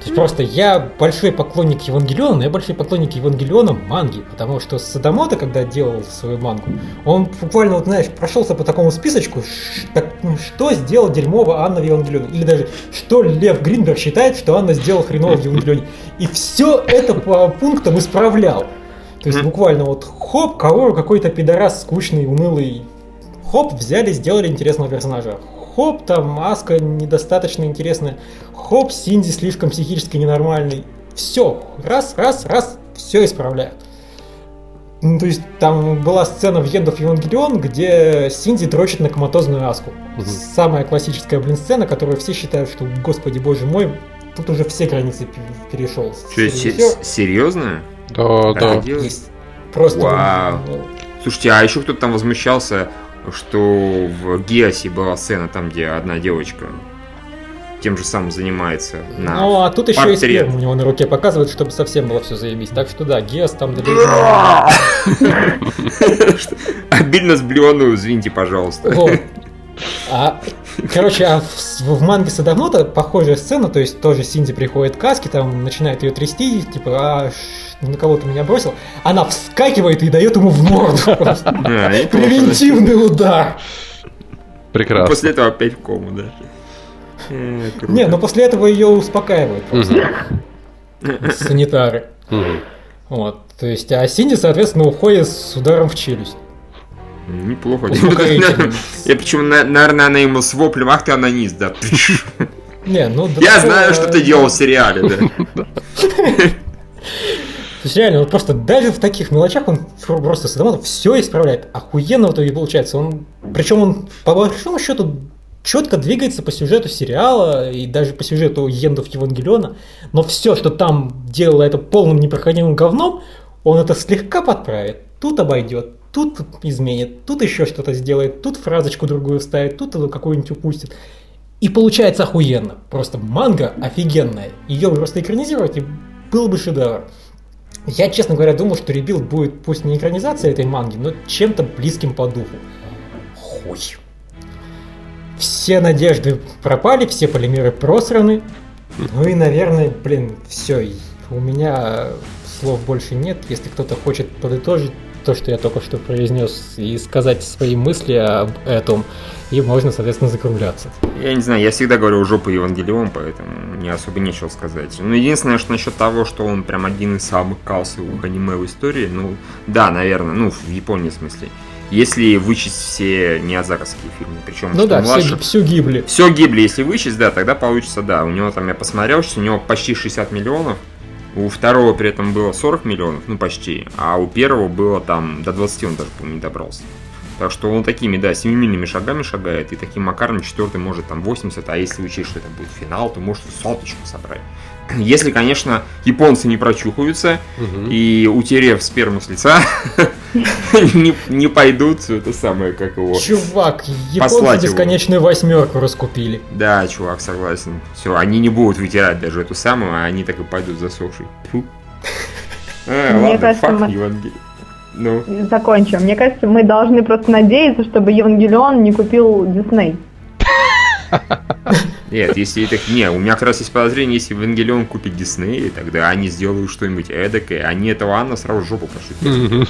[0.00, 4.78] То есть просто я большой поклонник Евангелиона, но я большой поклонник Евангелиона манги, потому что
[4.78, 6.70] Садамото, когда делал свою мангу,
[7.04, 9.42] он буквально, вот знаешь, прошелся по такому списочку,
[9.94, 14.56] так, ну, что сделал дерьмово Анна в Евангелионе, или даже что Лев Гринберг считает, что
[14.56, 15.88] Анна сделала хреново в Евангелионе.
[16.20, 18.66] И все это по пунктам исправлял.
[19.20, 22.84] То есть буквально вот хоп, кого какой-то пидорас скучный, унылый,
[23.50, 25.38] хоп, взяли, сделали интересного персонажа.
[25.78, 28.18] Хоп, там Аска недостаточно интересная.
[28.52, 30.84] Хоп, Синдзи слишком психически ненормальный.
[31.14, 33.76] Все, раз, раз, раз, все исправляют.
[35.02, 39.68] Ну, то есть там была сцена в End of Evangelion, где Синдзи дрочит на коматозную
[39.68, 39.92] Аску.
[40.26, 43.92] Самая классическая, блин, сцена, которую все считают, что, господи боже мой,
[44.34, 46.12] тут уже все границы пе- перешел.
[46.12, 47.82] Се- Режиссер серьезно?
[48.10, 48.74] Да, да.
[48.84, 49.30] Есть.
[49.72, 50.00] Просто...
[50.00, 50.58] Вау.
[51.22, 52.88] Слушайте, а еще кто-то там возмущался,
[53.32, 56.66] что в Геосе была сцена там, где одна девочка
[57.80, 58.98] тем же самым занимается.
[59.16, 59.40] На...
[59.40, 60.42] Ну, а тут еще и портрет.
[60.42, 62.70] сперму у него на руке показывают, чтобы совсем было все заебись.
[62.70, 63.74] Так что да, Геос там.
[66.90, 68.92] Обильно сблеванную, извините, пожалуйста.
[70.10, 70.40] А,
[70.92, 75.28] короче, а в, в манге Садамото похожая сцена, то есть тоже Синди приходит к Аске,
[75.28, 77.32] там начинает ее трясти, типа, а
[77.80, 78.74] на кого ты меня бросил?
[79.04, 81.16] Она вскакивает и дает ему в морду.
[81.16, 83.58] Превентивный удар.
[84.72, 85.06] Прекрасно.
[85.06, 86.32] После этого опять в кому, да.
[87.30, 87.70] Э.
[87.88, 90.04] Не, но после этого ее успокаивают просто
[91.32, 92.06] санитары.
[93.08, 93.40] Вот.
[93.58, 96.36] То есть, а Синди, соответственно, уходит с ударом в челюсть.
[97.28, 97.88] Неплохо.
[99.04, 101.74] Я почему, на- наверное, она ему с воплем, ах ты анонист, да.
[102.86, 105.64] Не, ну, до Я знаю, что ты делал в сериале, да.
[107.82, 111.68] То есть реально, вот просто даже в таких мелочах он просто Садамото все исправляет.
[111.72, 112.98] Охуенно в итоге получается.
[112.98, 113.24] Он,
[113.54, 115.20] причем он по большому счету
[115.62, 119.76] четко двигается по сюжету сериала и даже по сюжету Ендов Евангелиона,
[120.12, 123.22] но все, что там делало это полным непроходимым говном,
[123.64, 129.40] он это слегка подправит, тут обойдет, тут изменит, тут еще что-то сделает, тут фразочку другую
[129.40, 130.94] вставит, тут какую-нибудь упустит.
[131.60, 132.76] И получается охуенно.
[132.88, 134.50] Просто манга офигенная.
[134.68, 135.84] Ее просто экранизировать и
[136.30, 137.08] был бы шедевр.
[137.86, 142.14] Я, честно говоря, думал, что Ребилд будет пусть не экранизация этой манги, но чем-то близким
[142.14, 142.56] по духу.
[143.34, 143.78] Хуй.
[145.38, 148.42] все надежды пропали, все полимеры просраны.
[149.14, 150.92] Ну и, наверное, блин, все.
[151.30, 152.08] У меня
[152.60, 153.38] слов больше нет.
[153.48, 154.92] Если кто-то хочет подытожить
[155.28, 159.04] то, что я только что произнес, и сказать свои мысли об этом,
[159.50, 160.88] и можно, соответственно, закругляться.
[161.22, 164.96] Я не знаю, я всегда говорю жопу Евангелион, поэтому мне особо нечего сказать.
[164.98, 169.06] Ну, единственное, что насчет того, что он прям один из самых кассовых аниме в истории,
[169.06, 171.50] ну, да, наверное, ну, в Японии в смысле.
[171.90, 175.36] Если вычесть все неазаровские фильмы, причем ну да, младше...
[175.36, 176.04] все, все гибли.
[176.06, 178.24] Все гибли, если вычесть, да, тогда получится, да.
[178.24, 180.78] У него там, я посмотрел, что у него почти 60 миллионов,
[181.36, 185.52] у второго при этом было 40 миллионов, ну почти, а у первого было там до
[185.52, 186.82] 20 он даже, по-моему, не добрался.
[187.38, 191.68] Так что он такими, да, семимильными шагами шагает, и таким макаром четвертый может там 80,
[191.68, 194.40] а если учесть, что это будет финал, то может соточку собрать.
[194.96, 197.90] Если, конечно, японцы не прочухаются угу.
[197.90, 199.58] и, утерев сперму с лица,
[200.94, 203.18] не, не пойдут, это самое, как его...
[203.18, 206.40] Чувак, японцы бесконечную восьмерку раскупили.
[206.52, 207.80] Да, чувак, согласен.
[207.94, 211.26] Все, они не будут вытирать даже эту самую, а они так и пойдут засохшей.
[212.86, 213.90] А, Мне ладно, кажется, фак, мы...
[213.90, 214.32] Евангелие.
[214.94, 215.22] Ну.
[215.48, 216.00] Закончим.
[216.00, 219.96] Мне кажется, мы должны просто надеяться, чтобы Евангелион не купил Дисней.
[222.10, 222.76] Нет, если это...
[222.92, 227.10] Не, у меня как раз есть подозрение, если Евангелион купит Дисней, тогда они сделают что-нибудь
[227.10, 229.68] эдакое, они этого Анна сразу жопу пошутят.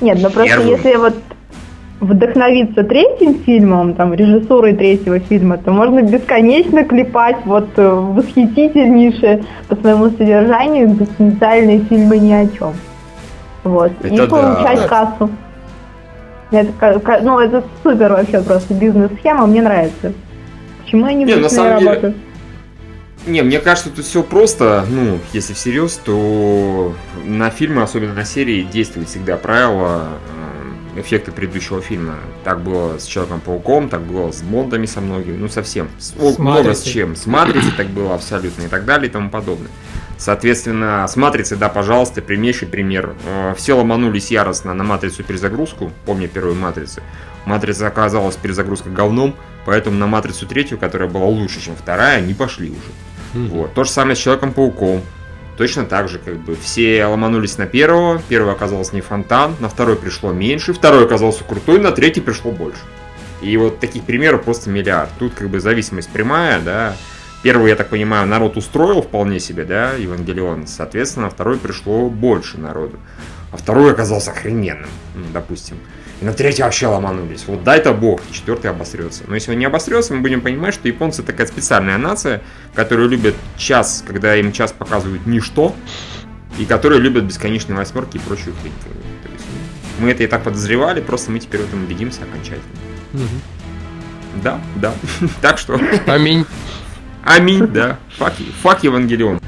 [0.00, 1.14] Нет, ну просто если вот
[2.00, 9.76] вдохновиться третьим фильмом, там, режиссурой третьего фильма, то можно бесконечно клепать вот э, восхитительнейшие по
[9.76, 12.74] своему содержанию экзистенциальные фильмы ни о чем.
[13.64, 13.92] Вот.
[14.02, 14.88] Это и получать да.
[14.88, 15.30] кассу.
[16.50, 20.12] Это, ну, это супер вообще просто бизнес-схема, мне нравится.
[20.86, 22.14] Почему я не, на самом деле...
[23.26, 28.62] Не, мне кажется, тут все просто, ну, если всерьез, то на фильмы, особенно на серии,
[28.62, 30.10] действует всегда правило
[30.94, 32.14] э, эффекта предыдущего фильма.
[32.44, 35.88] Так было с Человеком-пауком, так было с Бондами со многими, ну совсем.
[35.98, 37.16] С, с много с чем.
[37.16, 39.72] С Матрицей так было абсолютно и так далее и тому подобное.
[40.18, 43.16] Соответственно, с матрицей, да, пожалуйста, примейший пример.
[43.26, 47.00] Э, все ломанулись яростно на матрицу перезагрузку, помню первую матрицу.
[47.44, 49.34] Матрица оказалась перезагрузка говном,
[49.66, 52.78] поэтому на матрицу третью, которая была лучше, чем вторая, не пошли уже.
[53.34, 53.48] Mm-hmm.
[53.48, 53.74] Вот.
[53.74, 55.02] То же самое с Человеком-пауком.
[55.58, 59.96] Точно так же, как бы, все ломанулись на первого, первый оказался не фонтан, на второй
[59.96, 62.80] пришло меньше, второй оказался крутой, на третий пришло больше.
[63.42, 65.10] И вот таких примеров просто миллиард.
[65.18, 66.96] Тут как бы зависимость прямая, да,
[67.42, 70.66] Первый, я так понимаю, народ устроил вполне себе, да, Евангелион.
[70.66, 72.98] Соответственно, второй пришло больше народу.
[73.52, 74.88] А второй оказался охрененным,
[75.32, 75.76] допустим.
[76.20, 77.44] И на третий вообще ломанулись.
[77.46, 79.24] Вот дай-то бог, четвертый обосрется.
[79.26, 82.42] Но если он не обосрется, мы будем понимать, что японцы такая специальная нация,
[82.74, 85.74] которая любит час, когда им час показывают ничто,
[86.58, 88.72] и которые любят бесконечные восьмерки и прочую хрень.
[88.82, 89.44] То есть,
[89.98, 92.64] мы это и так подозревали, просто мы теперь в этом убедимся окончательно.
[93.12, 94.42] Угу.
[94.42, 94.94] Да, да.
[95.42, 95.78] так что.
[96.06, 96.46] Аминь.
[97.22, 97.98] Аминь, да.
[98.16, 99.40] Фак, фак Евангелион.